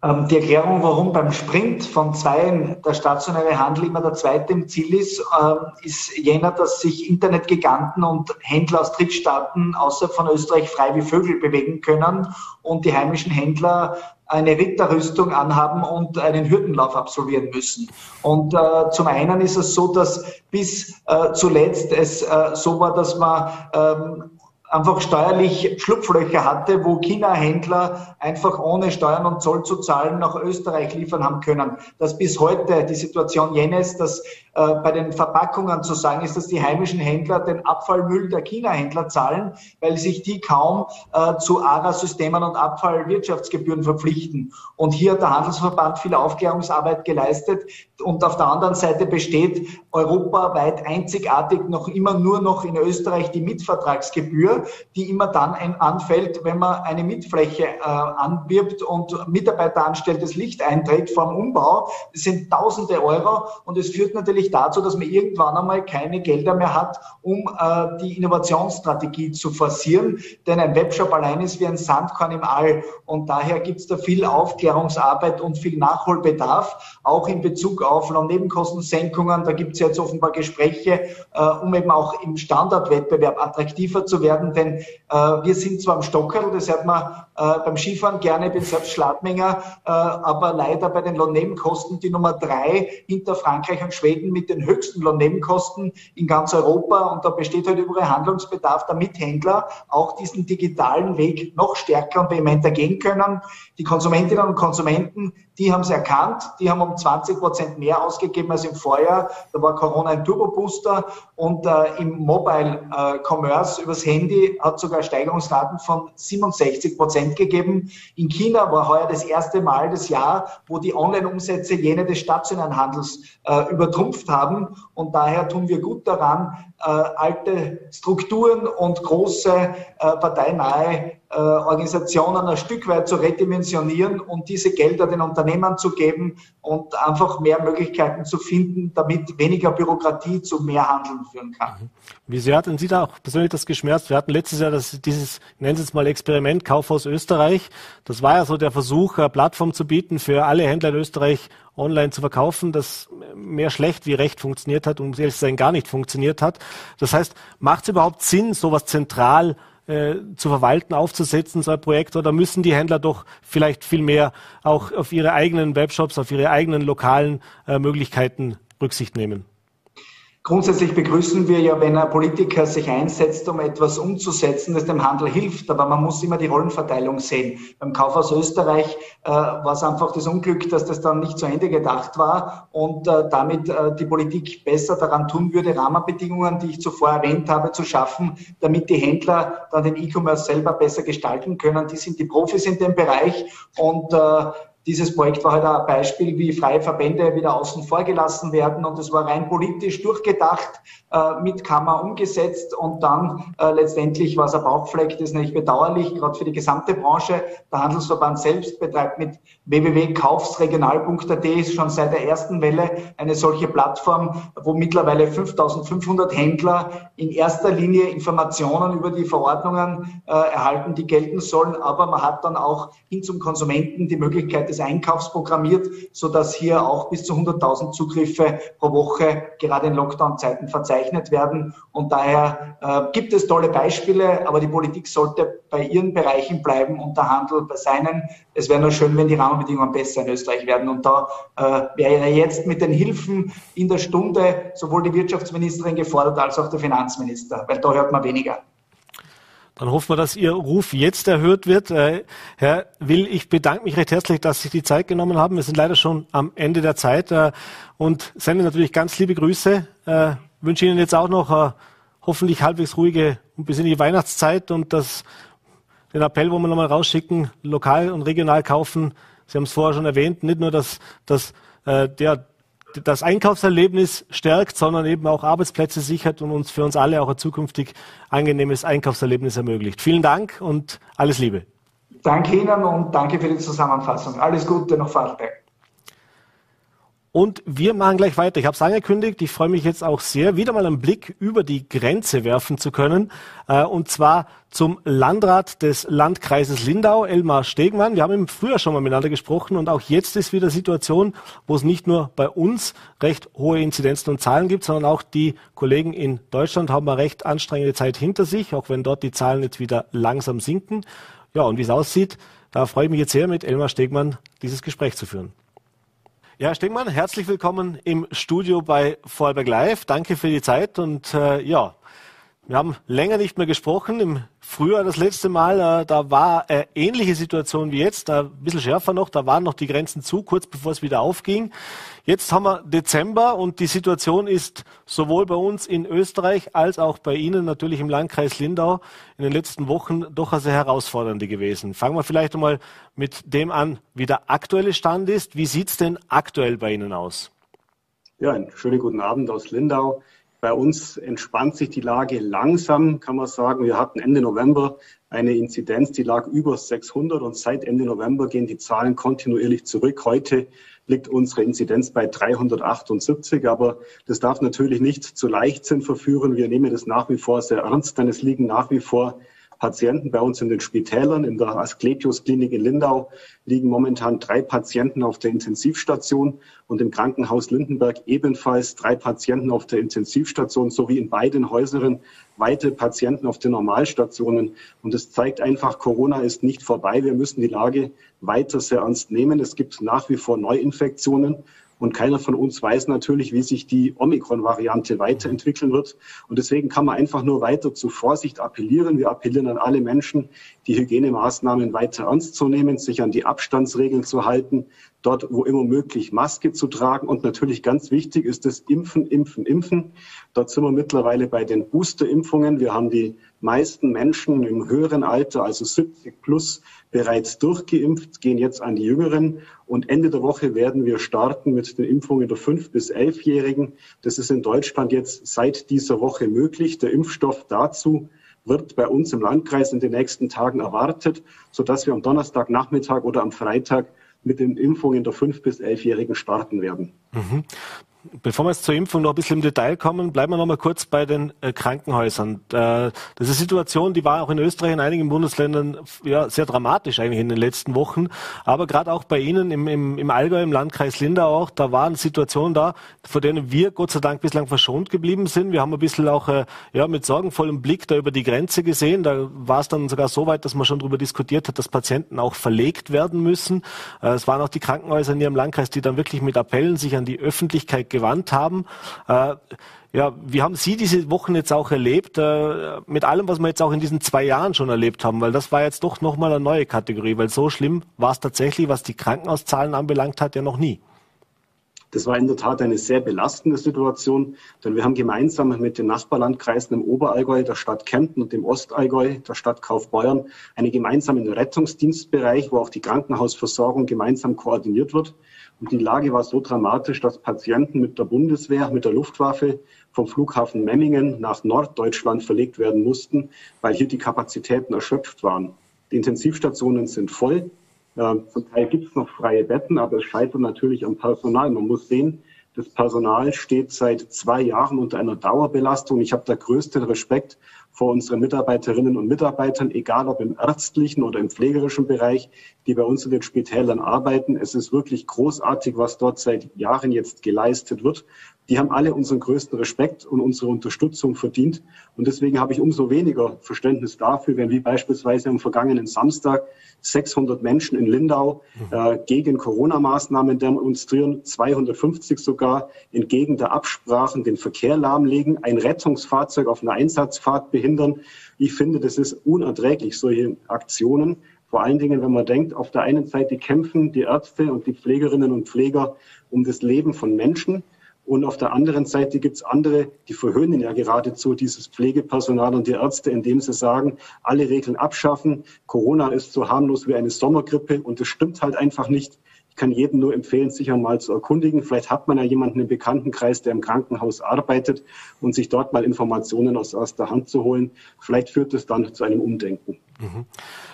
[0.00, 4.68] Ähm, die Erklärung, warum beim Sprint von zwei der stationäre Handel immer der zweite im
[4.68, 10.70] Ziel ist, ähm, ist jener, dass sich Internetgiganten und Händler aus Drittstaaten außerhalb von Österreich
[10.70, 16.94] frei wie Vögel bewegen können und die heimischen Händler eine Ritterrüstung anhaben und einen Hürdenlauf
[16.94, 17.88] absolvieren müssen.
[18.22, 22.94] Und äh, zum einen ist es so, dass bis äh, zuletzt es äh, so war,
[22.94, 24.37] dass man ähm,
[24.70, 30.94] einfach steuerlich Schlupflöcher hatte, wo China-Händler einfach ohne Steuern und Zoll zu zahlen nach Österreich
[30.94, 31.78] liefern haben können.
[31.98, 34.22] Dass bis heute die Situation jenes, dass
[34.58, 39.06] äh, bei den Verpackungen zu sagen ist, dass die heimischen Händler den Abfallmüll der China-Händler
[39.06, 44.52] zahlen, weil sich die kaum äh, zu ARA-Systemen und Abfallwirtschaftsgebühren verpflichten.
[44.74, 47.70] Und hier hat der Handelsverband viel Aufklärungsarbeit geleistet.
[48.02, 53.40] Und auf der anderen Seite besteht europaweit einzigartig noch immer nur noch in Österreich die
[53.40, 54.64] Mitvertragsgebühr,
[54.96, 60.62] die immer dann anfällt, wenn man eine Mietfläche äh, anwirbt und Mitarbeiter anstellt, das Licht
[60.62, 61.90] einträgt vor dem Umbau.
[62.12, 66.54] Das sind tausende Euro und es führt natürlich dazu, dass man irgendwann einmal keine Gelder
[66.54, 70.18] mehr hat, um äh, die Innovationsstrategie zu forcieren.
[70.46, 73.96] Denn ein Webshop allein ist wie ein Sandkorn im All und daher gibt es da
[73.96, 79.44] viel Aufklärungsarbeit und viel Nachholbedarf, auch in Bezug auf Nebenkostensenkungen.
[79.44, 84.52] Da gibt es jetzt offenbar Gespräche, äh, um eben auch im Standardwettbewerb attraktiver zu werden.
[84.52, 88.52] Denn äh, wir sind zwar am Stockerl, das hört man äh, beim Skifahren gerne, ich
[88.52, 93.94] bin selbst Schladminger, äh, aber leider bei den Lohnnebenkosten die Nummer drei hinter Frankreich und
[93.94, 97.06] Schweden mit den höchsten Lohnnebenkosten in ganz Europa.
[97.08, 102.30] Und da besteht halt überall Handlungsbedarf, damit Händler auch diesen digitalen Weg noch stärker und
[102.30, 103.40] vehementer gehen können.
[103.78, 108.50] Die Konsumentinnen und Konsumenten die haben es erkannt, die haben um 20 Prozent mehr ausgegeben
[108.52, 109.28] als im Vorjahr.
[109.52, 115.02] Da war Corona ein Turbobooster und äh, im Mobile äh, Commerce übers Handy hat sogar
[115.02, 117.90] Steigerungsraten von 67 Prozent gegeben.
[118.14, 122.76] In China war heuer das erste Mal das Jahr, wo die Online-Umsätze jene des stationären
[122.76, 124.76] Handels äh, übertrumpft haben.
[124.94, 132.56] Und daher tun wir gut daran, äh, alte Strukturen und große äh, parteinahe Organisationen ein
[132.56, 138.24] Stück weit zu redimensionieren und diese Gelder den Unternehmern zu geben und einfach mehr Möglichkeiten
[138.24, 141.74] zu finden, damit weniger Bürokratie zu mehr Handeln führen kann.
[141.80, 141.90] Mhm.
[142.26, 144.08] Wie sehr hatten Sie da auch persönlich das geschmerzt?
[144.08, 147.68] Wir hatten letztes Jahr das, dieses, nennen Sie es mal Experiment Kaufhaus Österreich.
[148.04, 151.50] Das war ja so der Versuch, eine Plattform zu bieten für alle Händler in Österreich
[151.76, 155.72] online zu verkaufen, das mehr schlecht wie recht funktioniert hat und um zu sein gar
[155.72, 156.58] nicht funktioniert hat.
[156.98, 159.56] Das heißt, macht es überhaupt Sinn, sowas zentral
[159.88, 164.32] äh, zu verwalten, aufzusetzen, so ein Projekt, oder müssen die Händler doch vielleicht viel mehr
[164.62, 169.44] auch auf ihre eigenen Webshops, auf ihre eigenen lokalen äh, Möglichkeiten Rücksicht nehmen?
[170.48, 175.28] Grundsätzlich begrüßen wir ja, wenn ein Politiker sich einsetzt, um etwas umzusetzen, das dem Handel
[175.28, 175.70] hilft.
[175.70, 177.60] Aber man muss immer die Rollenverteilung sehen.
[177.78, 181.68] Beim Kaufhaus Österreich äh, war es einfach das Unglück, dass das dann nicht zu Ende
[181.68, 186.80] gedacht war und äh, damit äh, die Politik besser daran tun würde, Rahmenbedingungen, die ich
[186.80, 191.88] zuvor erwähnt habe, zu schaffen, damit die Händler dann den E-Commerce selber besser gestalten können.
[191.88, 193.44] Die sind die Profis in dem Bereich
[193.76, 194.46] und äh,
[194.88, 198.86] dieses Projekt war halt ein Beispiel, wie freie Verbände wieder außen vor gelassen werden.
[198.86, 200.80] Und es war rein politisch durchgedacht,
[201.12, 202.74] äh, mit Kammer umgesetzt.
[202.74, 206.52] Und dann äh, letztendlich war es ein Bauchfleck, das ist nicht bedauerlich, gerade für die
[206.52, 207.44] gesamte Branche.
[207.70, 214.72] Der Handelsverband selbst betreibt mit www.kaufsregional.at schon seit der ersten Welle eine solche Plattform, wo
[214.72, 221.76] mittlerweile 5500 Händler in erster Linie Informationen über die Verordnungen äh, erhalten, die gelten sollen,
[221.76, 226.82] aber man hat dann auch hin zum Konsumenten die Möglichkeit, des Einkaufs programmiert, sodass hier
[226.82, 231.74] auch bis zu 100.000 Zugriffe pro Woche gerade in Lockdown-Zeiten verzeichnet werden.
[231.92, 237.00] Und daher äh, gibt es tolle Beispiele, aber die Politik sollte bei ihren Bereichen bleiben
[237.00, 238.22] und der Handel bei seinen.
[238.54, 240.88] Es wäre nur schön, wenn die Rahmenbedingungen besser in Österreich werden.
[240.88, 241.62] Und da äh,
[241.96, 246.78] wäre jetzt mit den Hilfen in der Stunde sowohl die Wirtschaftsministerin gefordert als auch der
[246.78, 248.58] Finanzminister, weil da hört man weniger.
[249.78, 251.92] Dann hoffen wir, dass Ihr Ruf jetzt erhört wird.
[251.92, 252.24] Äh,
[252.56, 255.54] Herr Will, ich bedanke mich recht herzlich, dass Sie die Zeit genommen haben.
[255.54, 257.52] Wir sind leider schon am Ende der Zeit äh,
[257.96, 259.86] und sende natürlich ganz liebe Grüße.
[260.04, 261.70] Äh, wünsche Ihnen jetzt auch noch äh,
[262.22, 265.22] hoffentlich halbwegs ruhige und bis in die Weihnachtszeit und das,
[266.12, 269.14] den Appell, wo wir nochmal rausschicken, lokal und regional kaufen.
[269.46, 271.54] Sie haben es vorher schon erwähnt, nicht nur, dass, dass
[271.86, 272.47] der
[273.04, 277.36] das Einkaufserlebnis stärkt, sondern eben auch Arbeitsplätze sichert und uns für uns alle auch ein
[277.36, 277.94] zukünftig
[278.30, 280.00] angenehmes Einkaufserlebnis ermöglicht.
[280.00, 281.66] Vielen Dank und alles Liebe.
[282.22, 284.40] Danke Ihnen und danke für die Zusammenfassung.
[284.40, 285.67] Alles Gute nach Vorarlberg.
[287.30, 288.58] Und wir machen gleich weiter.
[288.58, 289.42] Ich habe es angekündigt.
[289.42, 292.90] Ich freue mich jetzt auch sehr, wieder mal einen Blick über die Grenze werfen zu
[292.90, 293.30] können.
[293.68, 298.16] Äh, und zwar zum Landrat des Landkreises Lindau, Elmar Stegmann.
[298.16, 301.34] Wir haben im Frühjahr schon mal miteinander gesprochen und auch jetzt ist wieder Situation,
[301.66, 305.54] wo es nicht nur bei uns recht hohe Inzidenzen und Zahlen gibt, sondern auch die
[305.74, 309.62] Kollegen in Deutschland haben eine recht anstrengende Zeit hinter sich, auch wenn dort die Zahlen
[309.62, 311.02] jetzt wieder langsam sinken.
[311.54, 312.38] Ja, und wie es aussieht,
[312.70, 315.52] da freue ich mich jetzt sehr, mit Elmar Stegmann dieses Gespräch zu führen.
[316.60, 320.04] Ja, Stegmann, herzlich willkommen im Studio bei Vorarlberg Live.
[320.06, 321.94] Danke für die Zeit und äh, ja,
[322.68, 324.20] wir haben länger nicht mehr gesprochen.
[324.20, 328.50] Im Frühjahr das letzte Mal, äh, da war äh, ähnliche Situation wie jetzt, da ein
[328.62, 331.72] bisschen schärfer noch, da waren noch die Grenzen zu, kurz bevor es wieder aufging.
[332.24, 337.16] Jetzt haben wir Dezember und die Situation ist sowohl bei uns in Österreich als auch
[337.16, 339.00] bei Ihnen natürlich im Landkreis Lindau
[339.38, 341.94] in den letzten Wochen doch eine sehr herausfordernde gewesen.
[341.94, 342.80] Fangen wir vielleicht einmal
[343.16, 345.56] mit dem an, wie der aktuelle Stand ist.
[345.56, 347.50] Wie sieht es denn aktuell bei Ihnen aus?
[348.40, 350.22] Ja, einen schönen guten Abend aus Lindau.
[350.60, 353.84] Bei uns entspannt sich die Lage langsam, kann man sagen.
[353.84, 354.98] Wir hatten Ende November
[355.30, 360.24] eine Inzidenz, die lag über 600 und seit Ende November gehen die Zahlen kontinuierlich zurück.
[360.24, 360.66] Heute
[361.06, 366.56] liegt unsere Inzidenz bei 378, aber das darf natürlich nicht zu Leichtsinn verführen.
[366.56, 369.38] Wir nehmen das nach wie vor sehr ernst, denn es liegen nach wie vor
[369.78, 371.44] Patienten bei uns in den Spitälern.
[371.44, 373.30] In der Asklepios-Klinik in Lindau
[373.64, 379.86] liegen momentan drei Patienten auf der Intensivstation und im Krankenhaus Lindenberg ebenfalls drei Patienten auf
[379.86, 382.20] der Intensivstation sowie in beiden Häusern
[382.56, 384.74] weitere Patienten auf den Normalstationen.
[385.02, 387.22] Und es zeigt einfach, Corona ist nicht vorbei.
[387.22, 388.10] Wir müssen die Lage
[388.40, 389.60] weiter sehr ernst nehmen.
[389.60, 391.62] Es gibt nach wie vor Neuinfektionen.
[391.98, 396.16] Und keiner von uns weiß natürlich, wie sich die Omikron-Variante weiterentwickeln wird.
[396.48, 399.18] Und deswegen kann man einfach nur weiter zu Vorsicht appellieren.
[399.18, 400.48] Wir appellieren an alle Menschen,
[400.86, 404.86] die Hygienemaßnahmen weiter ernst zu nehmen, sich an die Abstandsregeln zu halten,
[405.22, 407.28] dort, wo immer möglich, Maske zu tragen.
[407.28, 410.12] Und natürlich ganz wichtig ist das Impfen, Impfen, Impfen.
[410.54, 412.80] Dort sind wir mittlerweile bei den Boosterimpfungen.
[412.80, 418.82] Wir haben die meisten Menschen im höheren Alter, also 70 plus, bereits durchgeimpft, gehen jetzt
[418.82, 419.60] an die Jüngeren.
[419.86, 423.92] Und Ende der Woche werden wir starten mit den Impfungen der 5- bis 11-Jährigen.
[424.22, 426.98] Das ist in Deutschland jetzt seit dieser Woche möglich.
[426.98, 428.28] Der Impfstoff dazu
[428.64, 433.42] wird bei uns im Landkreis in den nächsten Tagen erwartet, sodass wir am Donnerstagnachmittag oder
[433.42, 434.12] am Freitag
[434.44, 437.12] mit den Impfungen der 5- bis 11-Jährigen starten werden.
[437.32, 437.64] Mhm.
[438.42, 440.76] Bevor wir jetzt zur Impfung noch ein bisschen im Detail kommen, bleiben wir noch mal
[440.76, 442.56] kurz bei den äh, Krankenhäusern.
[442.72, 446.66] Äh, das ist eine Situation, die war auch in Österreich in einigen Bundesländern ja, sehr
[446.66, 448.26] dramatisch eigentlich in den letzten Wochen.
[448.64, 452.16] Aber gerade auch bei Ihnen im, im, im Allgäu, im Landkreis Lindau auch, da waren
[452.16, 455.70] Situationen da, vor denen wir Gott sei Dank bislang verschont geblieben sind.
[455.70, 459.22] Wir haben ein bisschen auch äh, ja, mit sorgenvollem Blick da über die Grenze gesehen.
[459.22, 462.40] Da war es dann sogar so weit, dass man schon darüber diskutiert hat, dass Patienten
[462.40, 463.84] auch verlegt werden müssen.
[464.20, 467.16] Äh, es waren auch die Krankenhäuser in Ihrem Landkreis, die dann wirklich mit Appellen sich
[467.16, 468.86] an die Öffentlichkeit gewandt haben.
[469.26, 469.56] Äh,
[470.12, 473.82] ja, wie haben Sie diese Wochen jetzt auch erlebt, äh, mit allem, was wir jetzt
[473.82, 475.40] auch in diesen zwei Jahren schon erlebt haben?
[475.40, 478.88] Weil das war jetzt doch nochmal eine neue Kategorie, weil so schlimm war es tatsächlich,
[478.88, 481.00] was die Krankenhauszahlen anbelangt hat, ja noch nie.
[482.10, 486.06] Das war in der Tat eine sehr belastende Situation, denn wir haben gemeinsam mit den
[486.06, 492.72] Nachbarlandkreisen im Oberallgäu, der Stadt Kempten und dem Ostallgäu, der Stadt Kaufbeuern, einen gemeinsamen Rettungsdienstbereich,
[492.72, 495.34] wo auch die Krankenhausversorgung gemeinsam koordiniert wird.
[495.80, 499.78] Und die Lage war so dramatisch, dass Patienten mit der Bundeswehr, mit der Luftwaffe
[500.12, 505.74] vom Flughafen Memmingen nach Norddeutschland verlegt werden mussten, weil hier die Kapazitäten erschöpft waren.
[506.10, 507.70] Die Intensivstationen sind voll.
[508.16, 511.70] Äh, zum Teil gibt es noch freie Betten, aber es scheitert natürlich am Personal.
[511.70, 512.42] Man muss sehen,
[512.74, 516.20] das Personal steht seit zwei Jahren unter einer Dauerbelastung.
[516.20, 517.58] Ich habe da größten Respekt
[517.98, 522.48] vor unseren Mitarbeiterinnen und Mitarbeitern, egal ob im ärztlichen oder im pflegerischen Bereich,
[522.86, 524.56] die bei uns in den Spitälern arbeiten.
[524.56, 528.24] Es ist wirklich großartig, was dort seit Jahren jetzt geleistet wird.
[528.68, 531.82] Die haben alle unseren größten Respekt und unsere Unterstützung verdient.
[532.18, 536.64] Und deswegen habe ich umso weniger Verständnis dafür, wenn wie beispielsweise am vergangenen Samstag
[537.00, 544.98] 600 Menschen in Lindau äh, gegen Corona-Maßnahmen demonstrieren, 250 sogar entgegen der Absprachen den Verkehr
[544.98, 548.20] lahmlegen, ein Rettungsfahrzeug auf einer Einsatzfahrt behindern.
[548.58, 551.36] Ich finde, das ist unerträglich, solche Aktionen.
[551.70, 554.94] Vor allen Dingen, wenn man denkt, auf der einen Seite kämpfen die Ärzte und die
[554.94, 556.16] Pflegerinnen und Pfleger
[556.50, 557.82] um das Leben von Menschen.
[558.28, 562.86] Und auf der anderen Seite gibt es andere, die verhöhnen ja geradezu dieses Pflegepersonal und
[562.86, 565.64] die Ärzte, indem sie sagen, alle Regeln abschaffen.
[565.86, 569.38] Corona ist so harmlos wie eine Sommergrippe und das stimmt halt einfach nicht.
[569.70, 571.82] Ich kann jedem nur empfehlen, sich einmal zu erkundigen.
[571.82, 575.04] Vielleicht hat man ja jemanden im Bekanntenkreis, der im Krankenhaus arbeitet
[575.40, 577.92] und sich dort mal Informationen aus erster Hand zu holen.
[578.20, 579.96] Vielleicht führt es dann zu einem Umdenken.
[580.20, 580.44] Mhm.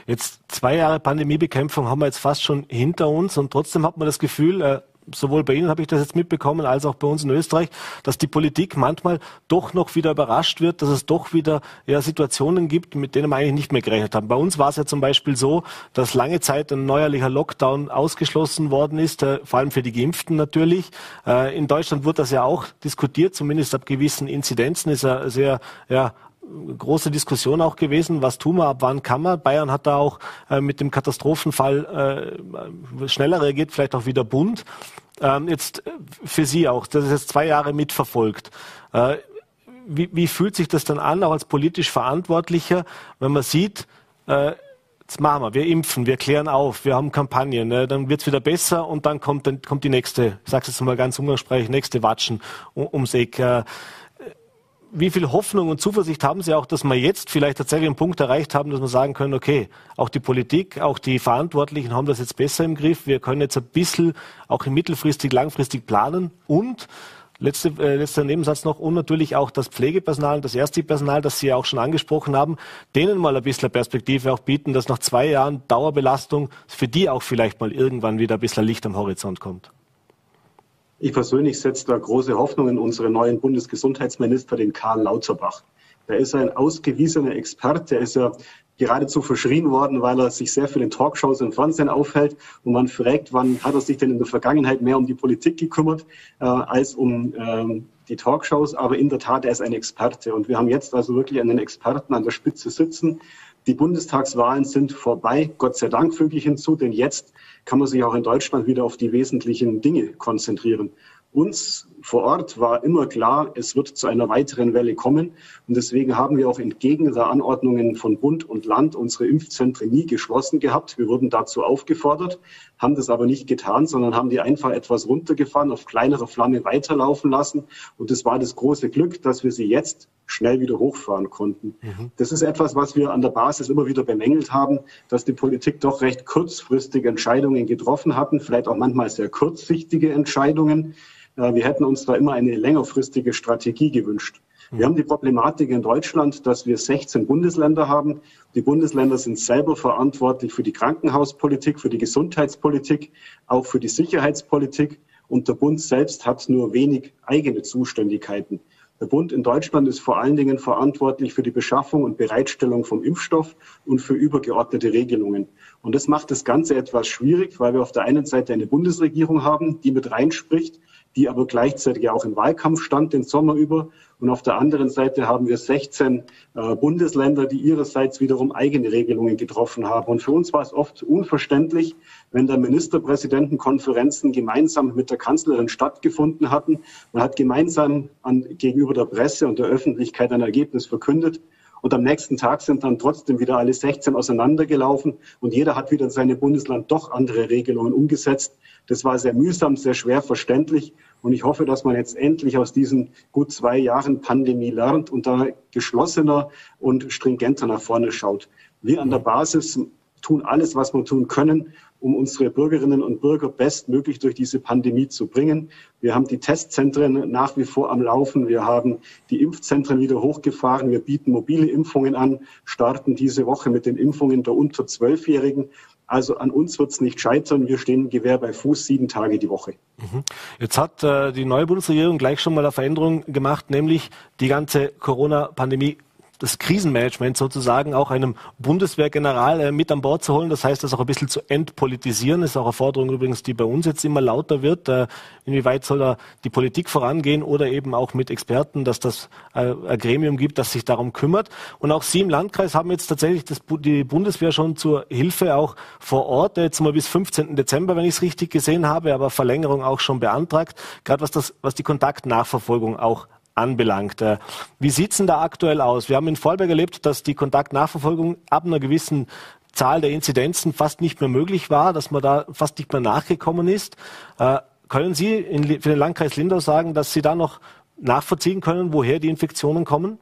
[0.07, 4.07] Jetzt zwei Jahre Pandemiebekämpfung haben wir jetzt fast schon hinter uns und trotzdem hat man
[4.07, 4.81] das Gefühl, äh,
[5.13, 7.69] sowohl bei Ihnen habe ich das jetzt mitbekommen, als auch bei uns in Österreich,
[8.03, 12.69] dass die Politik manchmal doch noch wieder überrascht wird, dass es doch wieder ja, Situationen
[12.69, 14.29] gibt, mit denen wir eigentlich nicht mehr gerechnet haben.
[14.29, 15.63] Bei uns war es ja zum Beispiel so,
[15.93, 20.37] dass lange Zeit ein neuerlicher Lockdown ausgeschlossen worden ist, äh, vor allem für die Geimpften
[20.37, 20.91] natürlich.
[21.27, 25.61] Äh, in Deutschland wird das ja auch diskutiert, zumindest ab gewissen Inzidenzen ist er sehr
[25.89, 26.13] ja,
[26.79, 29.41] große Diskussion auch gewesen, was tun wir, ab wann kann man.
[29.41, 30.19] Bayern hat da auch
[30.51, 32.39] äh, mit dem Katastrophenfall
[33.03, 34.65] äh, schneller reagiert, vielleicht auch wieder bunt.
[35.21, 35.91] Ähm, jetzt äh,
[36.25, 38.51] für Sie auch, das ist jetzt zwei Jahre mitverfolgt.
[38.93, 39.17] Äh,
[39.87, 42.85] wie, wie fühlt sich das dann an, auch als politisch Verantwortlicher,
[43.21, 43.87] wenn man sieht,
[44.27, 44.53] äh,
[45.03, 48.41] jetzt machen wir, wir impfen, wir klären auf, wir haben Kampagnen, ne, dann wird's wieder
[48.41, 51.69] besser und dann kommt, dann kommt die nächste, ich sage es jetzt mal ganz umgangssprachlich,
[51.69, 52.41] nächste Watschen
[52.73, 53.39] um, ums Eck.
[53.39, 53.65] Äh,
[54.95, 58.21] wie viel Hoffnung und Zuversicht haben Sie auch, dass wir jetzt vielleicht tatsächlich einen Punkt
[58.21, 62.21] erreicht haben, dass wir sagen können, okay, auch die Politik, auch die Verantwortlichen haben das
[62.21, 63.07] jetzt besser im Griff.
[63.07, 64.15] Wir können jetzt ein bisschen
[64.47, 66.87] auch mittelfristig, langfristig planen und
[67.41, 71.49] Letzte, äh, letzter Nebensatz noch und natürlich auch das Pflegepersonal und das Ärztepersonal, das Sie
[71.49, 72.57] ja auch schon angesprochen haben,
[72.95, 77.23] denen mal ein bisschen Perspektive auch bieten, dass nach zwei Jahren Dauerbelastung für die auch
[77.23, 79.74] vielleicht mal irgendwann wieder ein bisschen Licht am Horizont kommt.
[81.05, 85.63] Ich persönlich setze da große Hoffnung in unseren neuen Bundesgesundheitsminister, den Karl Lauterbach.
[86.09, 87.97] Der ist ein ausgewiesener Experte.
[87.97, 88.33] Der ist ja
[88.79, 92.39] geradezu verschrien worden, weil er sich sehr viel in Talkshows im Fernsehen aufhält.
[92.65, 95.59] Und man fragt, wann hat er sich denn in der Vergangenheit mehr um die Politik
[95.59, 96.07] gekümmert
[96.41, 98.75] äh, als um ähm, die Talkshows.
[98.75, 100.35] Aber in der Tat, er ist ein Experte.
[100.35, 103.21] Und wir haben jetzt also wirklich einen Experten an der Spitze sitzen.
[103.67, 107.33] Die Bundestagswahlen sind vorbei, Gott sei Dank füge ich hinzu, denn jetzt
[107.65, 110.91] kann man sich auch in Deutschland wieder auf die wesentlichen Dinge konzentrieren.
[111.33, 115.33] Uns vor Ort war immer klar, es wird zu einer weiteren Welle kommen.
[115.67, 120.05] Und deswegen haben wir auch entgegen der Anordnungen von Bund und Land unsere Impfzentren nie
[120.05, 120.99] geschlossen gehabt.
[120.99, 122.41] Wir wurden dazu aufgefordert,
[122.77, 127.31] haben das aber nicht getan, sondern haben die einfach etwas runtergefahren, auf kleinerer Flamme weiterlaufen
[127.31, 127.65] lassen.
[127.97, 131.75] Und das war das große Glück, dass wir sie jetzt schnell wieder hochfahren konnten.
[131.81, 132.11] Mhm.
[132.19, 135.81] Das ist etwas, was wir an der Basis immer wieder bemängelt haben, dass die Politik
[135.81, 140.95] doch recht kurzfristig Entscheidungen getroffen hatten, vielleicht auch manchmal sehr kurzsichtige Entscheidungen.
[141.37, 144.41] Wir hätten uns da immer eine längerfristige Strategie gewünscht.
[144.71, 148.21] Wir haben die Problematik in Deutschland, dass wir 16 Bundesländer haben.
[148.55, 153.11] Die Bundesländer sind selber verantwortlich für die Krankenhauspolitik, für die Gesundheitspolitik,
[153.49, 155.01] auch für die Sicherheitspolitik.
[155.27, 158.61] Und der Bund selbst hat nur wenig eigene Zuständigkeiten.
[159.01, 163.03] Der Bund in Deutschland ist vor allen Dingen verantwortlich für die Beschaffung und Bereitstellung vom
[163.03, 165.49] Impfstoff und für übergeordnete Regelungen.
[165.83, 169.43] Und das macht das Ganze etwas schwierig, weil wir auf der einen Seite eine Bundesregierung
[169.43, 170.79] haben, die mit reinspricht
[171.17, 173.89] die aber gleichzeitig auch im Wahlkampf stand den Sommer über.
[174.21, 176.23] Und auf der anderen Seite haben wir 16
[176.55, 180.07] äh, Bundesländer, die ihrerseits wiederum eigene Regelungen getroffen haben.
[180.11, 181.95] Und für uns war es oft unverständlich,
[182.31, 186.81] wenn da Ministerpräsidentenkonferenzen gemeinsam mit der Kanzlerin stattgefunden hatten.
[187.13, 191.41] Man hat gemeinsam an, gegenüber der Presse und der Öffentlichkeit ein Ergebnis verkündet.
[191.85, 196.07] Und am nächsten Tag sind dann trotzdem wieder alle 16 auseinandergelaufen und jeder hat wieder
[196.07, 198.57] in seinem Bundesland doch andere Regelungen umgesetzt.
[198.87, 200.95] Das war sehr mühsam, sehr schwer verständlich.
[201.25, 205.27] Und ich hoffe, dass man jetzt endlich aus diesen gut zwei Jahren Pandemie lernt und
[205.27, 208.51] da geschlossener und stringenter nach vorne schaut.
[208.83, 209.81] Wir an der Basis
[210.21, 215.09] tun alles, was wir tun können, um unsere Bürgerinnen und Bürger bestmöglich durch diese Pandemie
[215.09, 215.71] zu bringen.
[216.03, 218.47] Wir haben die Testzentren nach wie vor am Laufen.
[218.47, 218.99] Wir haben
[219.31, 220.91] die Impfzentren wieder hochgefahren.
[220.91, 225.71] Wir bieten mobile Impfungen an, starten diese Woche mit den Impfungen der unter Zwölfjährigen.
[226.07, 227.67] Also an uns wird es nicht scheitern.
[227.67, 229.75] Wir stehen Gewehr bei Fuß sieben Tage die Woche.
[229.99, 230.23] Mhm.
[230.59, 234.89] Jetzt hat äh, die neue Bundesregierung gleich schon mal eine Veränderung gemacht, nämlich die ganze
[234.89, 235.99] Corona-Pandemie
[236.39, 240.51] das Krisenmanagement sozusagen auch einem Bundeswehrgeneral äh, mit an Bord zu holen.
[240.51, 242.41] Das heißt, das auch ein bisschen zu entpolitisieren.
[242.41, 244.89] Das ist auch eine Forderung übrigens, die bei uns jetzt immer lauter wird.
[244.89, 245.07] Äh,
[245.45, 249.99] inwieweit soll da die Politik vorangehen oder eben auch mit Experten, dass das äh, ein
[249.99, 251.51] Gremium gibt, das sich darum kümmert.
[251.79, 255.77] Und auch Sie im Landkreis haben jetzt tatsächlich das, die Bundeswehr schon zur Hilfe auch
[256.01, 257.57] vor Ort, jetzt mal bis 15.
[257.57, 260.81] Dezember, wenn ich es richtig gesehen habe, aber Verlängerung auch schon beantragt.
[261.05, 264.21] Gerade was das, was die Kontaktnachverfolgung auch anbelangt.
[264.23, 264.39] Äh,
[264.79, 266.09] wie sieht's denn da aktuell aus?
[266.09, 269.27] Wir haben in Vorarlberg erlebt, dass die Kontaktnachverfolgung ab einer gewissen
[269.73, 273.69] Zahl der Inzidenzen fast nicht mehr möglich war, dass man da fast nicht mehr nachgekommen
[273.69, 273.97] ist.
[274.39, 275.43] Äh, können Sie
[275.81, 277.61] für den Landkreis Lindau sagen, dass Sie da noch
[277.97, 280.19] nachvollziehen können, woher die Infektionen kommen?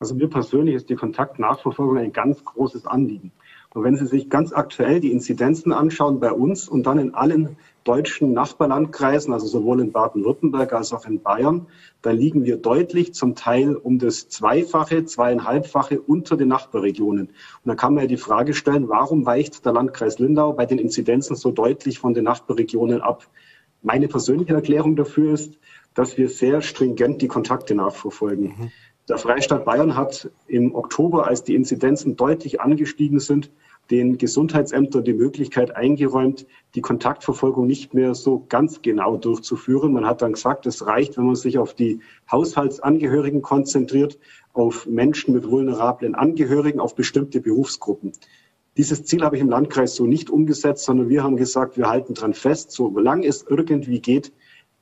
[0.00, 3.30] Also mir persönlich ist die Kontaktnachverfolgung ein ganz großes Anliegen.
[3.74, 7.56] Und wenn Sie sich ganz aktuell die Inzidenzen anschauen bei uns und dann in allen
[7.84, 11.66] deutschen Nachbarlandkreisen, also sowohl in Baden-Württemberg als auch in Bayern,
[12.00, 17.28] da liegen wir deutlich zum Teil um das Zweifache, zweieinhalbfache unter den Nachbarregionen.
[17.28, 20.78] Und da kann man ja die Frage stellen, warum weicht der Landkreis Lindau bei den
[20.78, 23.26] Inzidenzen so deutlich von den Nachbarregionen ab?
[23.82, 25.58] Meine persönliche Erklärung dafür ist,
[25.94, 28.54] dass wir sehr stringent die Kontakte nachverfolgen.
[28.56, 28.72] Mhm.
[29.08, 33.50] Der Freistaat Bayern hat im Oktober, als die Inzidenzen deutlich angestiegen sind,
[33.90, 39.92] den Gesundheitsämtern die Möglichkeit eingeräumt, die Kontaktverfolgung nicht mehr so ganz genau durchzuführen.
[39.92, 44.18] Man hat dann gesagt, es reicht, wenn man sich auf die Haushaltsangehörigen konzentriert,
[44.52, 48.12] auf Menschen mit vulnerablen Angehörigen, auf bestimmte Berufsgruppen.
[48.76, 52.14] Dieses Ziel habe ich im Landkreis so nicht umgesetzt, sondern wir haben gesagt, wir halten
[52.14, 54.32] dran fest, solange es irgendwie geht,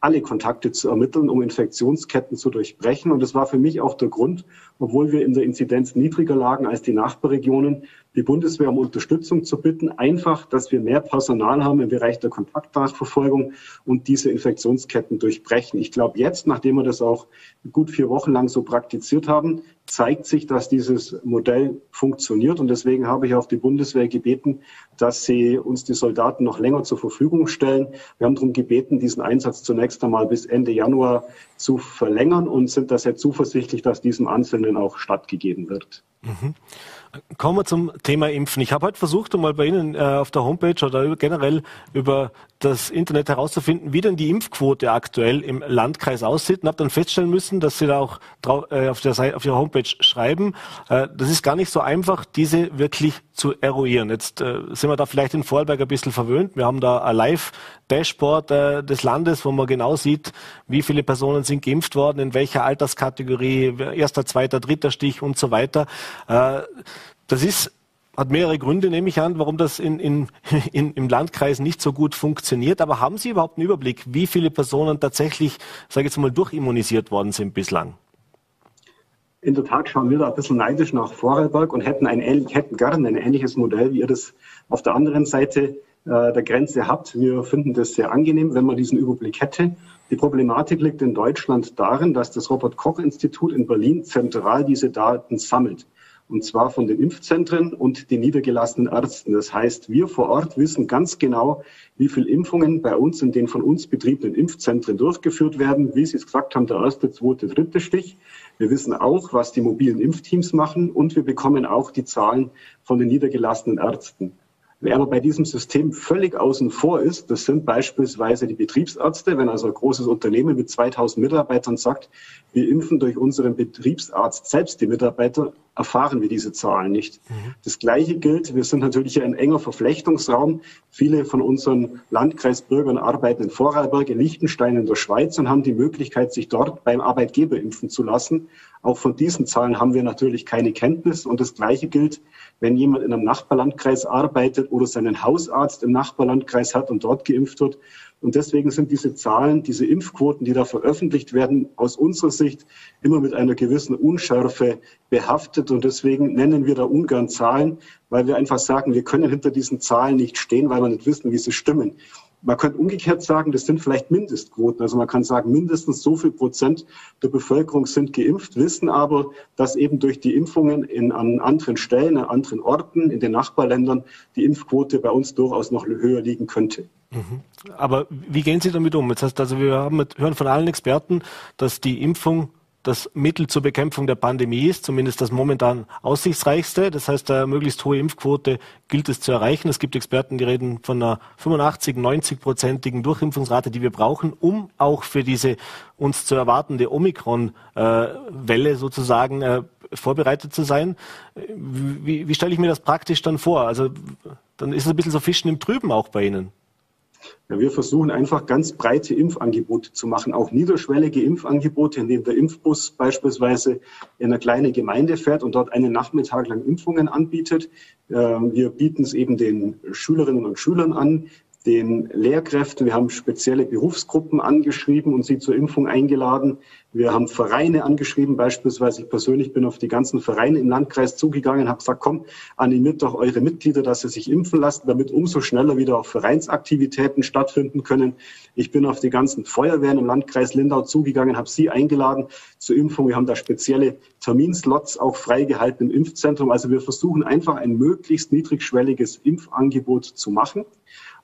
[0.01, 3.13] alle Kontakte zu ermitteln, um Infektionsketten zu durchbrechen.
[3.13, 4.47] Und das war für mich auch der Grund,
[4.79, 7.85] obwohl wir in der Inzidenz niedriger lagen als die Nachbarregionen,
[8.17, 9.91] die Bundeswehr um Unterstützung zu bitten.
[9.91, 13.53] Einfach, dass wir mehr Personal haben im Bereich der Kontaktnachverfolgung
[13.85, 15.79] und diese Infektionsketten durchbrechen.
[15.79, 17.27] Ich glaube, jetzt, nachdem wir das auch
[17.71, 22.61] gut vier Wochen lang so praktiziert haben, zeigt sich, dass dieses Modell funktioniert.
[22.61, 24.61] Und deswegen habe ich auch die Bundeswehr gebeten,
[24.97, 27.89] dass sie uns die Soldaten noch länger zur Verfügung stellen.
[28.19, 31.25] Wir haben darum gebeten, diesen Einsatz zunächst einmal bis Ende Januar
[31.57, 36.05] zu verlängern und sind da sehr zuversichtlich, dass diesem Einzelnen auch stattgegeben wird.
[36.23, 36.55] Mhm.
[37.39, 38.63] Kommen wir zum Thema Impfen.
[38.63, 42.91] Ich habe heute versucht, mal bei Ihnen äh, auf der Homepage oder generell über das
[42.91, 47.59] Internet herauszufinden, wie denn die Impfquote aktuell im Landkreis aussieht und habe dann feststellen müssen,
[47.59, 48.21] dass Sie da auch
[48.71, 50.55] äh, auf, der Seite, auf Ihrer Homepage schreiben.
[50.89, 54.11] Äh, das ist gar nicht so einfach, diese wirklich zu eruieren.
[54.11, 56.55] Jetzt äh, sind wir da vielleicht in Vorarlberg ein bisschen verwöhnt.
[56.55, 60.33] Wir haben da ein Live-Dashboard äh, des Landes, wo man genau sieht,
[60.69, 65.51] wie viele Personen sind geimpft worden, in welcher Alterskategorie, erster, zweiter, dritter Stich und so
[65.51, 65.87] weiter.
[67.31, 67.73] Das ist
[68.17, 70.27] hat mehrere Gründe, nehme ich an, warum das in, in,
[70.73, 72.81] in, im Landkreis nicht so gut funktioniert.
[72.81, 75.57] Aber haben Sie überhaupt einen Überblick, wie viele Personen tatsächlich,
[75.89, 77.95] sage ich jetzt mal, durchimmunisiert worden sind bislang?
[79.43, 82.77] In der Tat schauen wir da ein bisschen neidisch nach Vorarlberg und hätten, ein, hätten
[82.77, 84.35] gerne ein ähnliches Modell, wie ihr das
[84.69, 87.19] auf der anderen Seite äh, der Grenze habt.
[87.19, 89.77] Wir finden das sehr angenehm, wenn man diesen Überblick hätte.
[90.11, 94.91] Die Problematik liegt in Deutschland darin, dass das Robert Koch Institut in Berlin zentral diese
[94.91, 95.87] Daten sammelt
[96.31, 99.33] und zwar von den Impfzentren und den niedergelassenen Ärzten.
[99.33, 101.65] Das heißt, wir vor Ort wissen ganz genau,
[101.97, 105.95] wie viele Impfungen bei uns in den von uns betriebenen Impfzentren durchgeführt werden.
[105.95, 108.17] Wie Sie es gesagt haben, der erste, zweite, dritte Stich.
[108.59, 112.51] Wir wissen auch, was die mobilen Impfteams machen und wir bekommen auch die Zahlen
[112.85, 114.33] von den niedergelassenen Ärzten.
[114.83, 119.37] Wer aber bei diesem System völlig außen vor ist, das sind beispielsweise die Betriebsärzte.
[119.37, 122.09] Wenn also ein großes Unternehmen mit 2000 Mitarbeitern sagt,
[122.55, 127.21] wir impfen durch unseren Betriebsarzt selbst die Mitarbeiter, erfahren wir diese Zahlen nicht.
[127.31, 127.55] Mhm.
[127.65, 130.61] Das Gleiche gilt, wir sind natürlich ein enger Verflechtungsraum.
[130.91, 135.73] Viele von unseren Landkreisbürgern arbeiten in Vorarlberg, in Liechtenstein in der Schweiz und haben die
[135.73, 138.49] Möglichkeit, sich dort beim Arbeitgeber impfen zu lassen.
[138.83, 141.25] Auch von diesen Zahlen haben wir natürlich keine Kenntnis.
[141.25, 142.21] Und das Gleiche gilt,
[142.61, 147.61] wenn jemand in einem Nachbarlandkreis arbeitet oder seinen Hausarzt im Nachbarlandkreis hat und dort geimpft
[147.61, 147.79] wird.
[148.21, 152.67] Und deswegen sind diese Zahlen, diese Impfquoten, die da veröffentlicht werden, aus unserer Sicht
[153.01, 154.79] immer mit einer gewissen Unschärfe
[155.09, 155.71] behaftet.
[155.71, 157.79] Und deswegen nennen wir da ungern Zahlen,
[158.11, 161.33] weil wir einfach sagen, wir können hinter diesen Zahlen nicht stehen, weil wir nicht wissen,
[161.33, 161.97] wie sie stimmen.
[162.43, 164.83] Man könnte umgekehrt sagen, das sind vielleicht Mindestquoten.
[164.83, 166.87] Also man kann sagen, mindestens so viel Prozent
[167.23, 172.17] der Bevölkerung sind geimpft, wissen aber, dass eben durch die Impfungen in, an anderen Stellen,
[172.17, 174.05] an anderen Orten, in den Nachbarländern
[174.37, 176.89] die Impfquote bei uns durchaus noch höher liegen könnte.
[177.77, 179.09] Aber wie gehen Sie damit um?
[179.11, 181.23] Jetzt heißt also, wir haben, hören von allen Experten,
[181.57, 182.51] dass die Impfung
[182.83, 186.91] das Mittel zur Bekämpfung der Pandemie ist, zumindest das momentan aussichtsreichste.
[186.91, 189.69] Das heißt, eine möglichst hohe Impfquote gilt es zu erreichen.
[189.69, 195.03] Es gibt Experten, die reden von einer 85, 90-prozentigen Durchimpfungsrate, die wir brauchen, um auch
[195.03, 195.57] für diese
[195.99, 200.97] uns zu erwartende Omikron-Welle sozusagen äh, vorbereitet zu sein.
[201.35, 203.67] Wie, wie stelle ich mir das praktisch dann vor?
[203.67, 203.91] Also
[204.57, 206.53] dann ist es ein bisschen so Fischen im Trüben auch bei Ihnen.
[207.49, 212.93] Ja, wir versuchen einfach ganz breite Impfangebote zu machen, auch niederschwellige Impfangebote, indem der Impfbus
[212.93, 213.81] beispielsweise
[214.19, 217.69] in eine kleine Gemeinde fährt und dort einen Nachmittag lang Impfungen anbietet.
[218.09, 221.29] Ähm, wir bieten es eben den Schülerinnen und Schülern an,
[221.67, 222.87] den Lehrkräften.
[222.87, 226.57] Wir haben spezielle Berufsgruppen angeschrieben und sie zur Impfung eingeladen.
[226.93, 231.69] Wir haben Vereine angeschrieben, beispielsweise ich persönlich bin auf die ganzen Vereine im Landkreis zugegangen,
[231.69, 232.25] habe gesagt, komm,
[232.57, 237.23] animiert doch eure Mitglieder, dass sie sich impfen lassen, damit umso schneller wieder auch Vereinsaktivitäten
[237.23, 238.15] stattfinden können.
[238.55, 242.27] Ich bin auf die ganzen Feuerwehren im Landkreis Lindau zugegangen, habe sie eingeladen
[242.59, 243.07] zur Impfung.
[243.07, 246.51] Wir haben da spezielle Terminslots auch freigehalten im Impfzentrum.
[246.51, 250.65] Also wir versuchen einfach ein möglichst niedrigschwelliges Impfangebot zu machen.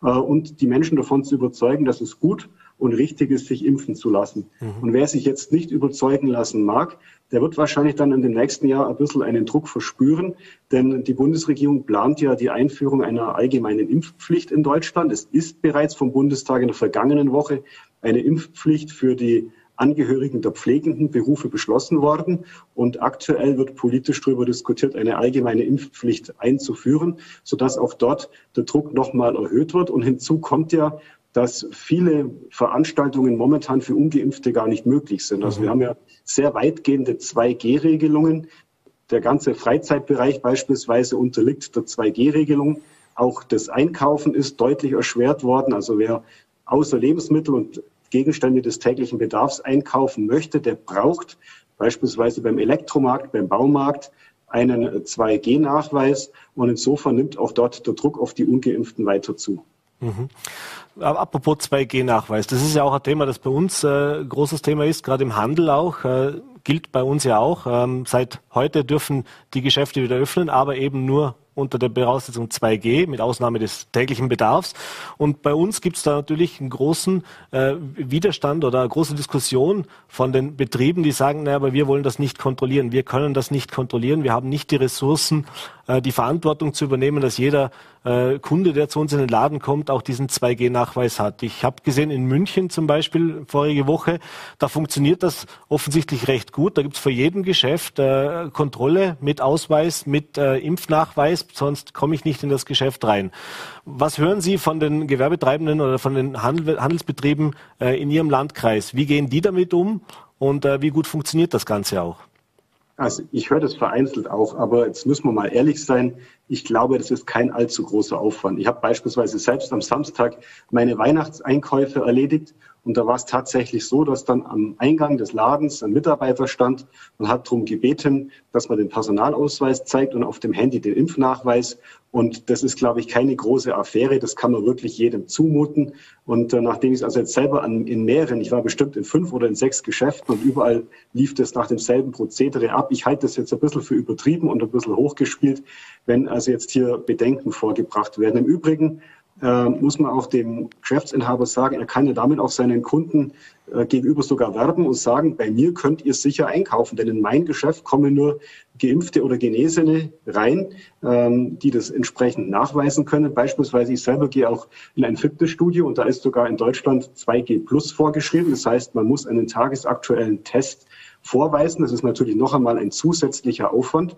[0.02, 3.94] Äh, und die Menschen davon zu überzeugen, dass es gut und richtig ist, sich impfen
[3.94, 4.50] zu lassen.
[4.60, 4.82] Mhm.
[4.82, 6.98] Und wer sich jetzt nicht überzeugen lassen mag,
[7.32, 10.34] der wird wahrscheinlich dann in dem nächsten Jahr ein bisschen einen Druck verspüren,
[10.70, 15.10] denn die Bundesregierung plant ja die Einführung einer allgemeinen Impfpflicht in Deutschland.
[15.10, 17.64] Es ist bereits vom Bundestag in der vergangenen Woche
[18.02, 22.44] eine Impfpflicht für die Angehörigen der pflegenden Berufe beschlossen worden.
[22.74, 28.92] Und aktuell wird politisch darüber diskutiert, eine allgemeine Impfpflicht einzuführen, sodass auch dort der Druck
[28.94, 29.90] nochmal erhöht wird.
[29.90, 30.98] Und hinzu kommt ja,
[31.32, 35.44] dass viele Veranstaltungen momentan für Ungeimpfte gar nicht möglich sind.
[35.44, 38.46] Also wir haben ja sehr weitgehende 2G-Regelungen.
[39.10, 42.80] Der ganze Freizeitbereich beispielsweise unterliegt der 2G-Regelung.
[43.14, 45.74] Auch das Einkaufen ist deutlich erschwert worden.
[45.74, 46.22] Also wer
[46.64, 47.82] außer Lebensmittel und
[48.16, 51.36] Gegenstände des täglichen Bedarfs einkaufen möchte, der braucht
[51.76, 54.10] beispielsweise beim Elektromarkt, beim Baumarkt
[54.46, 56.30] einen 2G-Nachweis.
[56.54, 59.64] Und insofern nimmt auch dort der Druck auf die Ungeimpften weiter zu.
[60.00, 60.28] Mhm.
[60.98, 65.04] Apropos 2G-Nachweis, das ist ja auch ein Thema, das bei uns äh, großes Thema ist,
[65.04, 66.04] gerade im Handel auch.
[66.04, 67.66] Äh, gilt bei uns ja auch.
[67.66, 73.08] Ähm, seit heute dürfen die Geschäfte wieder öffnen, aber eben nur unter der Voraussetzung 2G
[73.08, 74.74] mit Ausnahme des täglichen Bedarfs.
[75.16, 79.86] Und bei uns gibt es da natürlich einen großen äh, Widerstand oder eine große Diskussion
[80.06, 82.92] von den Betrieben, die sagen, naja, aber wir wollen das nicht kontrollieren.
[82.92, 84.22] Wir können das nicht kontrollieren.
[84.22, 85.46] Wir haben nicht die Ressourcen,
[86.02, 87.70] die Verantwortung zu übernehmen, dass jeder
[88.06, 91.42] äh, Kunde, der zu uns in den Laden kommt, auch diesen 2G-Nachweis hat.
[91.42, 94.20] Ich habe gesehen, in München zum Beispiel vorige Woche,
[94.58, 96.78] da funktioniert das offensichtlich recht gut.
[96.78, 102.14] Da gibt es für jedem Geschäft äh, Kontrolle mit Ausweis, mit äh, Impfnachweis, sonst komme
[102.14, 103.32] ich nicht in das Geschäft rein.
[103.84, 108.94] Was hören Sie von den Gewerbetreibenden oder von den Handel Handelsbetrieben äh, in Ihrem Landkreis?
[108.94, 110.00] Wie gehen die damit um
[110.38, 112.25] und äh, wie gut funktioniert das Ganze auch?
[112.96, 116.16] Also ich höre das vereinzelt auch, aber jetzt müssen wir mal ehrlich sein.
[116.48, 118.58] Ich glaube, das ist kein allzu großer Aufwand.
[118.60, 120.38] Ich habe beispielsweise selbst am Samstag
[120.70, 122.54] meine Weihnachtseinkäufe erledigt
[122.86, 126.86] und da war es tatsächlich so, dass dann am Eingang des Ladens ein Mitarbeiter stand
[127.18, 131.78] und hat darum gebeten, dass man den Personalausweis zeigt und auf dem Handy den Impfnachweis.
[132.12, 134.20] Und das ist, glaube ich, keine große Affäre.
[134.20, 135.94] Das kann man wirklich jedem zumuten.
[136.24, 139.02] Und äh, nachdem ich es also jetzt selber an, in mehreren, ich war bestimmt in
[139.02, 142.88] fünf oder in sechs Geschäften und überall lief das nach demselben Prozedere ab.
[142.92, 145.64] Ich halte das jetzt ein bisschen für übertrieben und ein bisschen hochgespielt,
[146.06, 148.38] wenn also jetzt hier Bedenken vorgebracht werden.
[148.38, 149.02] Im Übrigen
[149.42, 153.32] äh, muss man auch dem Geschäftsinhaber sagen, er kann ja damit auch seinen Kunden
[153.70, 157.44] äh, gegenüber sogar werben und sagen, bei mir könnt ihr sicher einkaufen, denn in mein
[157.44, 158.40] Geschäft kommen nur
[158.80, 160.68] Geimpfte oder Genesene rein,
[161.02, 163.34] ähm, die das entsprechend nachweisen können.
[163.34, 167.66] Beispielsweise ich selber gehe auch in ein Fitnessstudio und da ist sogar in Deutschland 2G
[167.66, 168.52] Plus vorgeschrieben.
[168.52, 170.86] Das heißt, man muss einen tagesaktuellen Test
[171.26, 171.82] vorweisen.
[171.82, 174.16] Das ist natürlich noch einmal ein zusätzlicher Aufwand.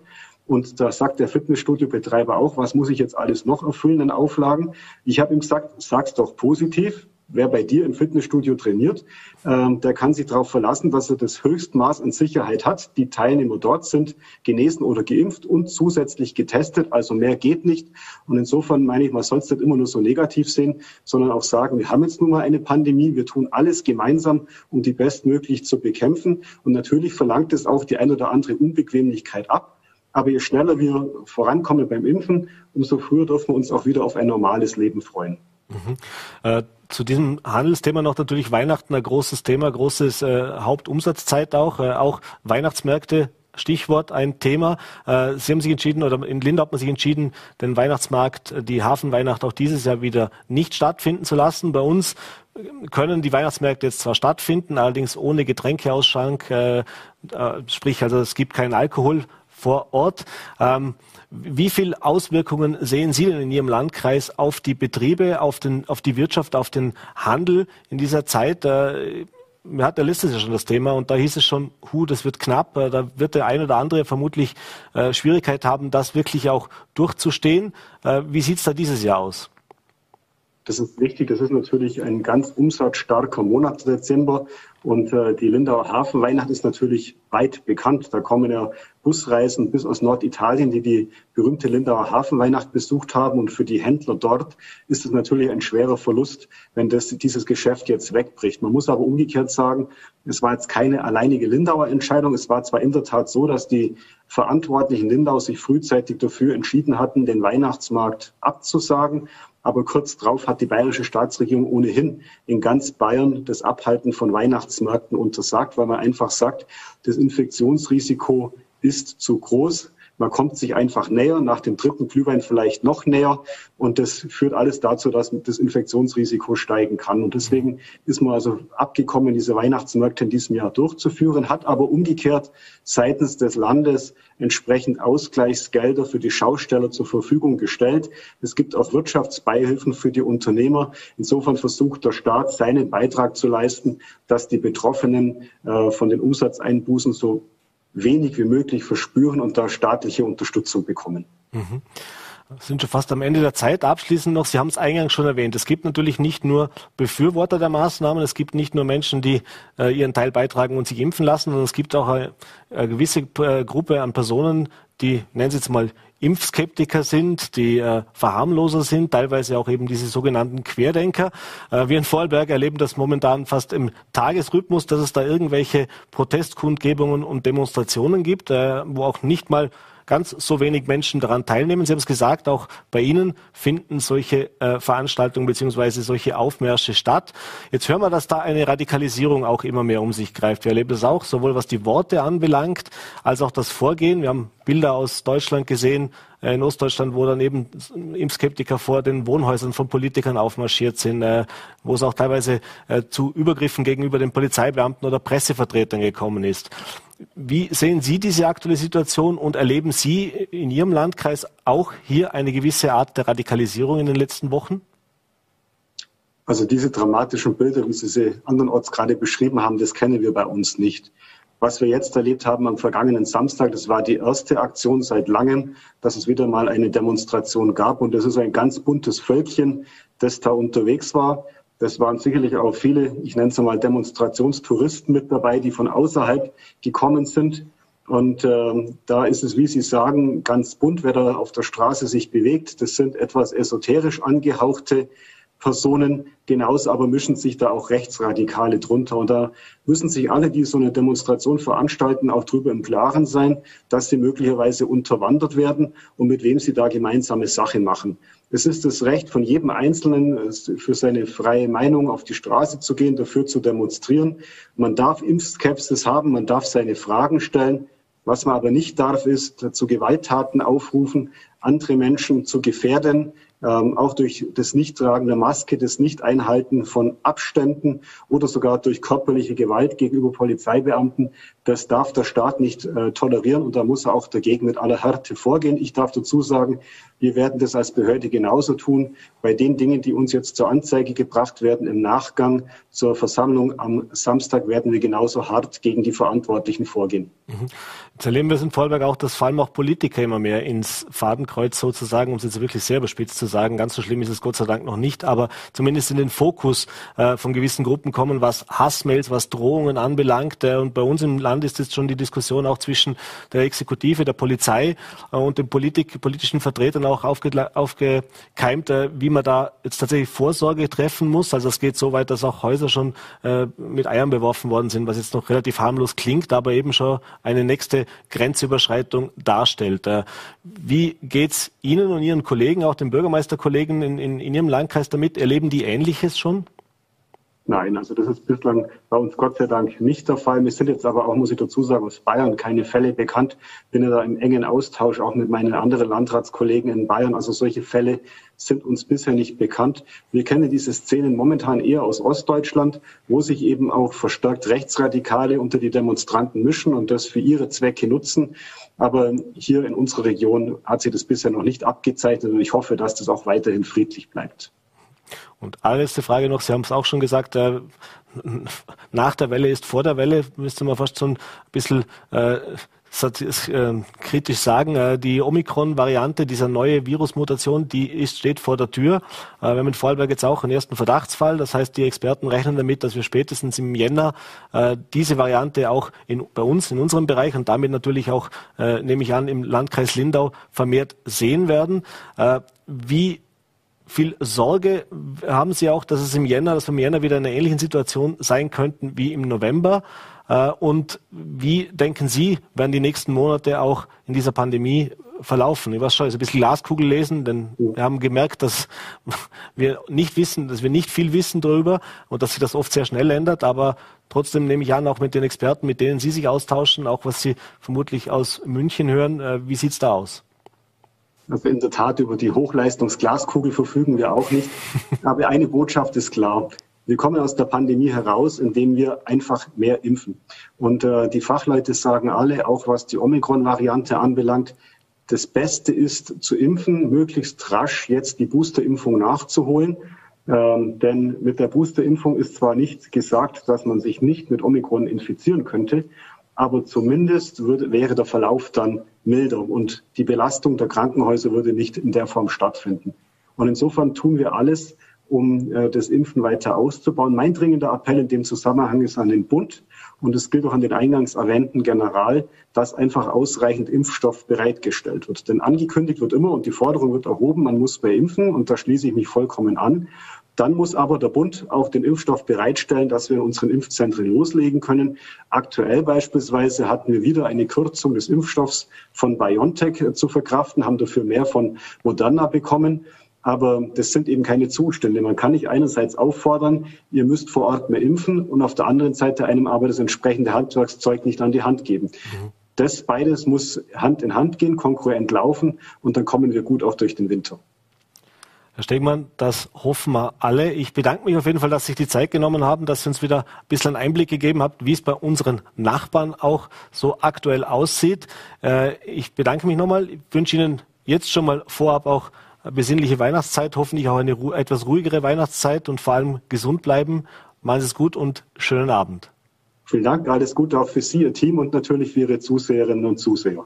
[0.49, 4.71] Und da sagt der Fitnessstudio-Betreiber auch, was muss ich jetzt alles noch erfüllen in Auflagen?
[5.05, 7.07] Ich habe ihm gesagt, sag's doch positiv.
[7.27, 9.05] Wer bei dir im Fitnessstudio trainiert,
[9.45, 12.97] ähm, der kann sich darauf verlassen, dass er das Höchstmaß an Sicherheit hat.
[12.97, 16.91] Die Teilnehmer dort sind genesen oder geimpft und zusätzlich getestet.
[16.91, 17.89] Also mehr geht nicht.
[18.25, 21.43] Und insofern meine ich, man soll es nicht immer nur so negativ sehen, sondern auch
[21.43, 23.15] sagen, wir haben jetzt nun mal eine Pandemie.
[23.15, 26.41] Wir tun alles gemeinsam, um die bestmöglich zu bekämpfen.
[26.63, 29.78] Und natürlich verlangt es auch die ein oder andere Unbequemlichkeit ab.
[30.11, 34.15] Aber je schneller wir vorankommen beim Impfen, umso früher dürfen wir uns auch wieder auf
[34.15, 35.37] ein normales Leben freuen.
[35.69, 35.97] Mhm.
[36.43, 41.91] Äh, zu diesem Handelsthema noch natürlich Weihnachten ein großes Thema, großes äh, Hauptumsatzzeit auch, äh,
[41.91, 44.77] auch Weihnachtsmärkte Stichwort ein Thema.
[45.05, 48.83] Äh, Sie haben sich entschieden, oder in Lindau hat man sich entschieden, den Weihnachtsmarkt, die
[48.83, 51.71] Hafenweihnacht auch dieses Jahr wieder nicht stattfinden zu lassen.
[51.71, 52.15] Bei uns
[52.91, 56.83] können die Weihnachtsmärkte jetzt zwar stattfinden, allerdings ohne Getränkeausschank, äh, äh,
[57.67, 59.25] sprich also es gibt keinen Alkohol
[59.59, 60.25] vor Ort.
[60.59, 60.95] Ähm,
[61.29, 66.01] wie viel Auswirkungen sehen Sie denn in Ihrem Landkreis auf die Betriebe, auf, den, auf
[66.01, 68.65] die Wirtschaft, auf den Handel in dieser Zeit?
[68.65, 69.25] Äh,
[69.63, 72.25] wir hatten ja letztes Jahr schon das Thema und da hieß es schon, hu, das
[72.25, 72.77] wird knapp.
[72.77, 74.55] Äh, da wird der ein oder andere vermutlich
[74.93, 77.73] äh, Schwierigkeit haben, das wirklich auch durchzustehen.
[78.03, 79.49] Äh, wie sieht es da dieses Jahr aus?
[80.65, 81.27] Das ist richtig.
[81.29, 84.45] Das ist natürlich ein ganz umsatzstarker Monat, Dezember.
[84.83, 88.13] Und äh, die Lindauer Hafenweihnacht ist natürlich weit bekannt.
[88.13, 88.71] Da kommen ja
[89.03, 93.39] Busreisen bis aus Norditalien, die die berühmte Lindauer Hafenweihnacht besucht haben.
[93.39, 94.57] Und für die Händler dort
[94.87, 98.61] ist es natürlich ein schwerer Verlust, wenn das, dieses Geschäft jetzt wegbricht.
[98.61, 99.87] Man muss aber umgekehrt sagen,
[100.25, 102.33] es war jetzt keine alleinige Lindauer Entscheidung.
[102.33, 103.95] Es war zwar in der Tat so, dass die
[104.27, 109.27] Verantwortlichen Lindau sich frühzeitig dafür entschieden hatten, den Weihnachtsmarkt abzusagen.
[109.61, 115.17] Aber kurz darauf hat die bayerische Staatsregierung ohnehin in ganz Bayern das Abhalten von Weihnachtsmärkten
[115.17, 116.65] untersagt, weil man einfach sagt,
[117.03, 119.91] das Infektionsrisiko ist zu groß.
[120.19, 123.41] Man kommt sich einfach näher, nach dem dritten Glühwein vielleicht noch näher.
[123.77, 127.23] Und das führt alles dazu, dass das Infektionsrisiko steigen kann.
[127.23, 132.51] Und deswegen ist man also abgekommen, diese Weihnachtsmärkte in diesem Jahr durchzuführen, hat aber umgekehrt
[132.83, 138.09] seitens des Landes entsprechend Ausgleichsgelder für die Schausteller zur Verfügung gestellt.
[138.41, 140.91] Es gibt auch Wirtschaftsbeihilfen für die Unternehmer.
[141.17, 147.13] Insofern versucht der Staat seinen Beitrag zu leisten, dass die Betroffenen äh, von den Umsatzeinbußen
[147.13, 147.45] so
[147.93, 151.25] wenig wie möglich verspüren und da staatliche Unterstützung bekommen.
[151.51, 151.81] Mhm
[152.59, 153.83] sind schon fast am Ende der Zeit.
[153.83, 157.69] Abschließend noch, Sie haben es eingangs schon erwähnt, es gibt natürlich nicht nur Befürworter der
[157.69, 159.43] Maßnahmen, es gibt nicht nur Menschen, die
[159.77, 162.33] äh, ihren Teil beitragen und sich impfen lassen, sondern es gibt auch eine,
[162.71, 164.69] eine gewisse äh, Gruppe an Personen,
[165.01, 170.07] die, nennen Sie jetzt mal, Impfskeptiker sind, die äh, Verharmloser sind, teilweise auch eben diese
[170.07, 171.31] sogenannten Querdenker.
[171.71, 177.23] Äh, wir in Vorarlberg erleben das momentan fast im Tagesrhythmus, dass es da irgendwelche Protestkundgebungen
[177.23, 179.71] und Demonstrationen gibt, äh, wo auch nicht mal
[180.09, 181.85] ganz so wenig Menschen daran teilnehmen.
[181.85, 187.31] Sie haben es gesagt, auch bei Ihnen finden solche äh, Veranstaltungen beziehungsweise solche Aufmärsche statt.
[187.71, 190.65] Jetzt hören wir, dass da eine Radikalisierung auch immer mehr um sich greift.
[190.65, 192.89] Wir erleben das auch, sowohl was die Worte anbelangt,
[193.23, 194.21] als auch das Vorgehen.
[194.21, 197.67] Wir haben Bilder aus Deutschland gesehen, äh, in Ostdeutschland, wo dann eben
[198.15, 201.45] Impfskeptiker vor den Wohnhäusern von Politikern aufmarschiert sind, äh,
[201.83, 206.69] wo es auch teilweise äh, zu Übergriffen gegenüber den Polizeibeamten oder Pressevertretern gekommen ist.
[207.35, 212.53] Wie sehen Sie diese aktuelle Situation und erleben Sie in Ihrem Landkreis auch hier eine
[212.53, 214.81] gewisse Art der Radikalisierung in den letzten Wochen?
[216.45, 220.45] Also diese dramatischen Bilder, wie Sie sie andernorts gerade beschrieben haben, das kennen wir bei
[220.45, 221.11] uns nicht.
[221.59, 225.75] Was wir jetzt erlebt haben am vergangenen Samstag, das war die erste Aktion seit langem,
[225.99, 228.01] dass es wieder mal eine Demonstration gab.
[228.01, 229.85] Und das ist ein ganz buntes Völkchen,
[230.19, 231.45] das da unterwegs war.
[231.79, 236.53] Das waren sicherlich auch viele, ich nenne es mal Demonstrationstouristen mit dabei, die von außerhalb
[236.81, 237.65] gekommen sind.
[238.05, 242.07] Und äh, da ist es, wie Sie sagen, ganz bunt, wer da auf der Straße
[242.07, 242.81] sich bewegt.
[242.81, 245.07] Das sind etwas esoterisch angehauchte
[245.59, 246.25] Personen.
[246.47, 249.15] Genauso aber mischen sich da auch Rechtsradikale drunter.
[249.15, 249.53] Und da
[249.85, 254.17] müssen sich alle, die so eine Demonstration veranstalten, auch darüber im Klaren sein, dass sie
[254.17, 258.17] möglicherweise unterwandert werden und mit wem sie da gemeinsame Sache machen.
[258.51, 262.95] Es ist das Recht von jedem Einzelnen, für seine freie Meinung auf die Straße zu
[262.95, 264.37] gehen, dafür zu demonstrieren.
[264.75, 267.87] Man darf Impfskepsis haben, man darf seine Fragen stellen.
[268.25, 271.31] Was man aber nicht darf, ist zu Gewalttaten aufrufen,
[271.61, 278.01] andere Menschen zu gefährden, ähm, auch durch das Nichttragen der Maske, das Nicht-Einhalten von Abständen
[278.29, 281.31] oder sogar durch körperliche Gewalt gegenüber Polizeibeamten.
[281.65, 285.03] Das darf der Staat nicht äh, tolerieren und da muss er auch dagegen mit aller
[285.03, 285.77] Härte vorgehen.
[285.77, 286.79] Ich darf dazu sagen,
[287.19, 291.13] wir werden das als Behörde genauso tun bei den Dingen, die uns jetzt zur Anzeige
[291.13, 291.87] gebracht werden.
[291.87, 297.31] Im Nachgang zur Versammlung am Samstag werden wir genauso hart gegen die Verantwortlichen vorgehen.
[297.47, 297.67] Mhm.
[298.13, 301.05] Jetzt erleben wir es in Vollberg auch, dass vor allem auch Politiker immer mehr ins
[301.09, 304.41] Fadenkreuz sozusagen, um es jetzt wirklich sehr überspitzt zu sagen, ganz so schlimm ist es
[304.41, 308.41] Gott sei Dank noch nicht, aber zumindest in den Fokus äh, von gewissen Gruppen kommen,
[308.41, 310.63] was Hassmails, was Drohungen anbelangt.
[310.65, 313.15] Äh, und bei uns im Land ist jetzt schon die Diskussion auch zwischen
[313.53, 314.97] der Exekutive, der Polizei
[315.31, 320.89] äh, und den politischen Vertretern auch aufge, aufgekeimt, äh, wie man da jetzt tatsächlich Vorsorge
[320.89, 321.53] treffen muss.
[321.53, 325.07] Also es geht so weit, dass auch Häuser schon äh, mit Eiern beworfen worden sind,
[325.07, 330.07] was jetzt noch relativ harmlos klingt, aber eben schon eine nächste Grenzüberschreitung darstellt.
[330.07, 330.23] Äh,
[330.63, 335.37] wie geht's Ihnen und Ihren Kollegen, auch den Bürgermeisterkollegen in, in, in Ihrem Landkreis damit?
[335.37, 336.65] Erleben die Ähnliches schon?
[337.69, 340.59] Nein, also das ist bislang bei uns Gott sei Dank nicht der Fall.
[340.59, 343.59] Mir sind jetzt aber auch, muss ich dazu sagen, aus Bayern keine Fälle bekannt.
[343.91, 347.35] Bin ja da im engen Austausch auch mit meinen anderen Landratskollegen in Bayern.
[347.35, 348.21] Also solche Fälle
[348.57, 350.03] sind uns bisher nicht bekannt.
[350.31, 355.77] Wir kennen diese Szenen momentan eher aus Ostdeutschland, wo sich eben auch verstärkt Rechtsradikale unter
[355.77, 358.55] die Demonstranten mischen und das für ihre Zwecke nutzen.
[358.97, 362.95] Aber hier in unserer Region hat sich das bisher noch nicht abgezeichnet und ich hoffe,
[362.95, 364.73] dass das auch weiterhin friedlich bleibt.
[365.59, 367.81] Und allerletzte Frage noch, Sie haben es auch schon gesagt, äh,
[369.11, 371.37] nach der Welle ist vor der Welle, müsste man fast so ein
[371.71, 372.59] bisschen äh,
[373.21, 379.17] äh, kritisch sagen, äh, die Omikron-Variante, dieser neue Virusmutation, die ist, steht vor der Tür.
[379.61, 381.57] Äh, wir haben in Vorarlberg jetzt auch einen ersten Verdachtsfall.
[381.57, 384.33] Das heißt, die Experten rechnen damit, dass wir spätestens im Jänner
[385.13, 389.33] diese Variante auch in, bei uns, in unserem Bereich und damit natürlich auch, nehme ich
[389.33, 392.03] an, im Landkreis Lindau vermehrt sehen werden.
[392.85, 393.41] Wie
[394.09, 395.05] viel Sorge
[395.47, 397.79] haben Sie auch, dass es im Jänner, dass wir im Jänner wieder in einer ähnlichen
[397.79, 400.03] Situation sein könnten wie im November?
[400.47, 405.93] Äh, und wie denken Sie, werden die nächsten Monate auch in dieser Pandemie verlaufen?
[405.93, 408.87] Ich weiß schon, ist ein bisschen Glaskugel lesen, denn wir haben gemerkt, dass
[409.75, 413.05] wir nicht wissen, dass wir nicht viel wissen darüber und dass sich das oft sehr
[413.05, 413.95] schnell ändert, aber
[414.27, 417.41] trotzdem nehme ich an, auch mit den Experten, mit denen Sie sich austauschen, auch was
[417.41, 420.43] Sie vermutlich aus München hören, äh, wie sieht's da aus?
[421.49, 424.69] Also in der Tat über die Hochleistungsglaskugel verfügen wir auch nicht.
[425.23, 426.69] Aber eine Botschaft ist klar.
[427.07, 430.39] Wir kommen aus der Pandemie heraus, indem wir einfach mehr impfen.
[430.77, 434.75] Und äh, die Fachleute sagen alle, auch was die Omikron-Variante anbelangt,
[435.25, 439.97] das Beste ist zu impfen, möglichst rasch jetzt die Boosterimpfung nachzuholen.
[440.47, 445.07] Ähm, denn mit der Boosterimpfung ist zwar nicht gesagt, dass man sich nicht mit Omikron
[445.07, 446.05] infizieren könnte,
[446.55, 451.97] aber zumindest würde, wäre der Verlauf dann milder und die Belastung der Krankenhäuser würde nicht
[451.97, 453.13] in der Form stattfinden.
[453.55, 454.95] Und insofern tun wir alles,
[455.29, 457.35] um äh, das Impfen weiter auszubauen.
[457.35, 459.83] Mein dringender Appell in dem Zusammenhang ist an den Bund
[460.21, 465.47] und es gilt auch an den eingangs erwähnten General, dass einfach ausreichend Impfstoff bereitgestellt wird.
[465.47, 468.77] Denn angekündigt wird immer und die Forderung wird erhoben, man muss mehr impfen und da
[468.77, 470.07] schließe ich mich vollkommen an.
[470.59, 474.81] Dann muss aber der Bund auch den Impfstoff bereitstellen, dass wir in unseren Impfzentren loslegen
[474.81, 475.17] können.
[475.49, 480.97] Aktuell beispielsweise hatten wir wieder eine Kürzung des Impfstoffs von BioNTech äh, zu verkraften, haben
[480.97, 483.05] dafür mehr von Moderna bekommen.
[483.41, 485.21] Aber das sind eben keine Zustände.
[485.21, 489.13] Man kann nicht einerseits auffordern, ihr müsst vor Ort mehr impfen und auf der anderen
[489.13, 492.07] Seite einem aber das entsprechende Handwerkszeug nicht an die Hand geben.
[492.07, 492.51] Mhm.
[492.75, 496.95] Das beides muss Hand in Hand gehen, konkurrent laufen und dann kommen wir gut auch
[496.95, 497.59] durch den Winter.
[498.79, 500.71] Herr Stegmann, das hoffen wir alle.
[500.71, 503.09] Ich bedanke mich auf jeden Fall, dass Sie sich die Zeit genommen haben, dass Sie
[503.09, 507.65] uns wieder ein bisschen Einblick gegeben habt, wie es bei unseren Nachbarn auch so aktuell
[507.65, 508.27] aussieht.
[508.63, 510.09] Äh, ich bedanke mich nochmal.
[510.09, 512.31] Ich wünsche Ihnen jetzt schon mal vorab auch
[512.71, 517.25] besinnliche Weihnachtszeit, hoffentlich auch eine etwas ruhigere Weihnachtszeit und vor allem gesund bleiben.
[517.61, 519.29] Machen Sie es gut und schönen Abend.
[519.83, 523.17] Vielen Dank, alles Gute auch für Sie, Ihr Team und natürlich für Ihre Zuseherinnen und
[523.17, 523.65] Zuseher.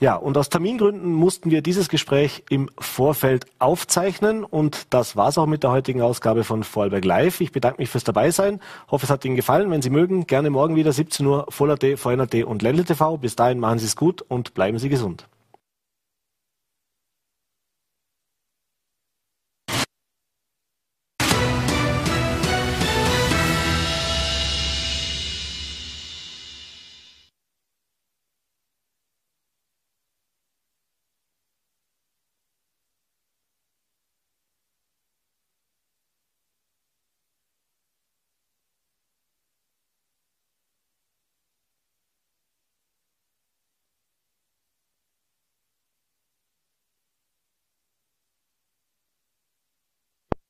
[0.00, 5.44] Ja, und aus Termingründen mussten wir dieses Gespräch im Vorfeld aufzeichnen und das war's auch
[5.44, 7.42] mit der heutigen Ausgabe von Vorarlberg Live.
[7.42, 9.70] Ich bedanke mich fürs Dabeisein, hoffe es hat Ihnen gefallen.
[9.70, 13.18] Wenn Sie mögen, gerne morgen wieder 17 Uhr Voll.at, VNAT und Ländle TV.
[13.18, 15.28] Bis dahin machen Sie es gut und bleiben Sie gesund.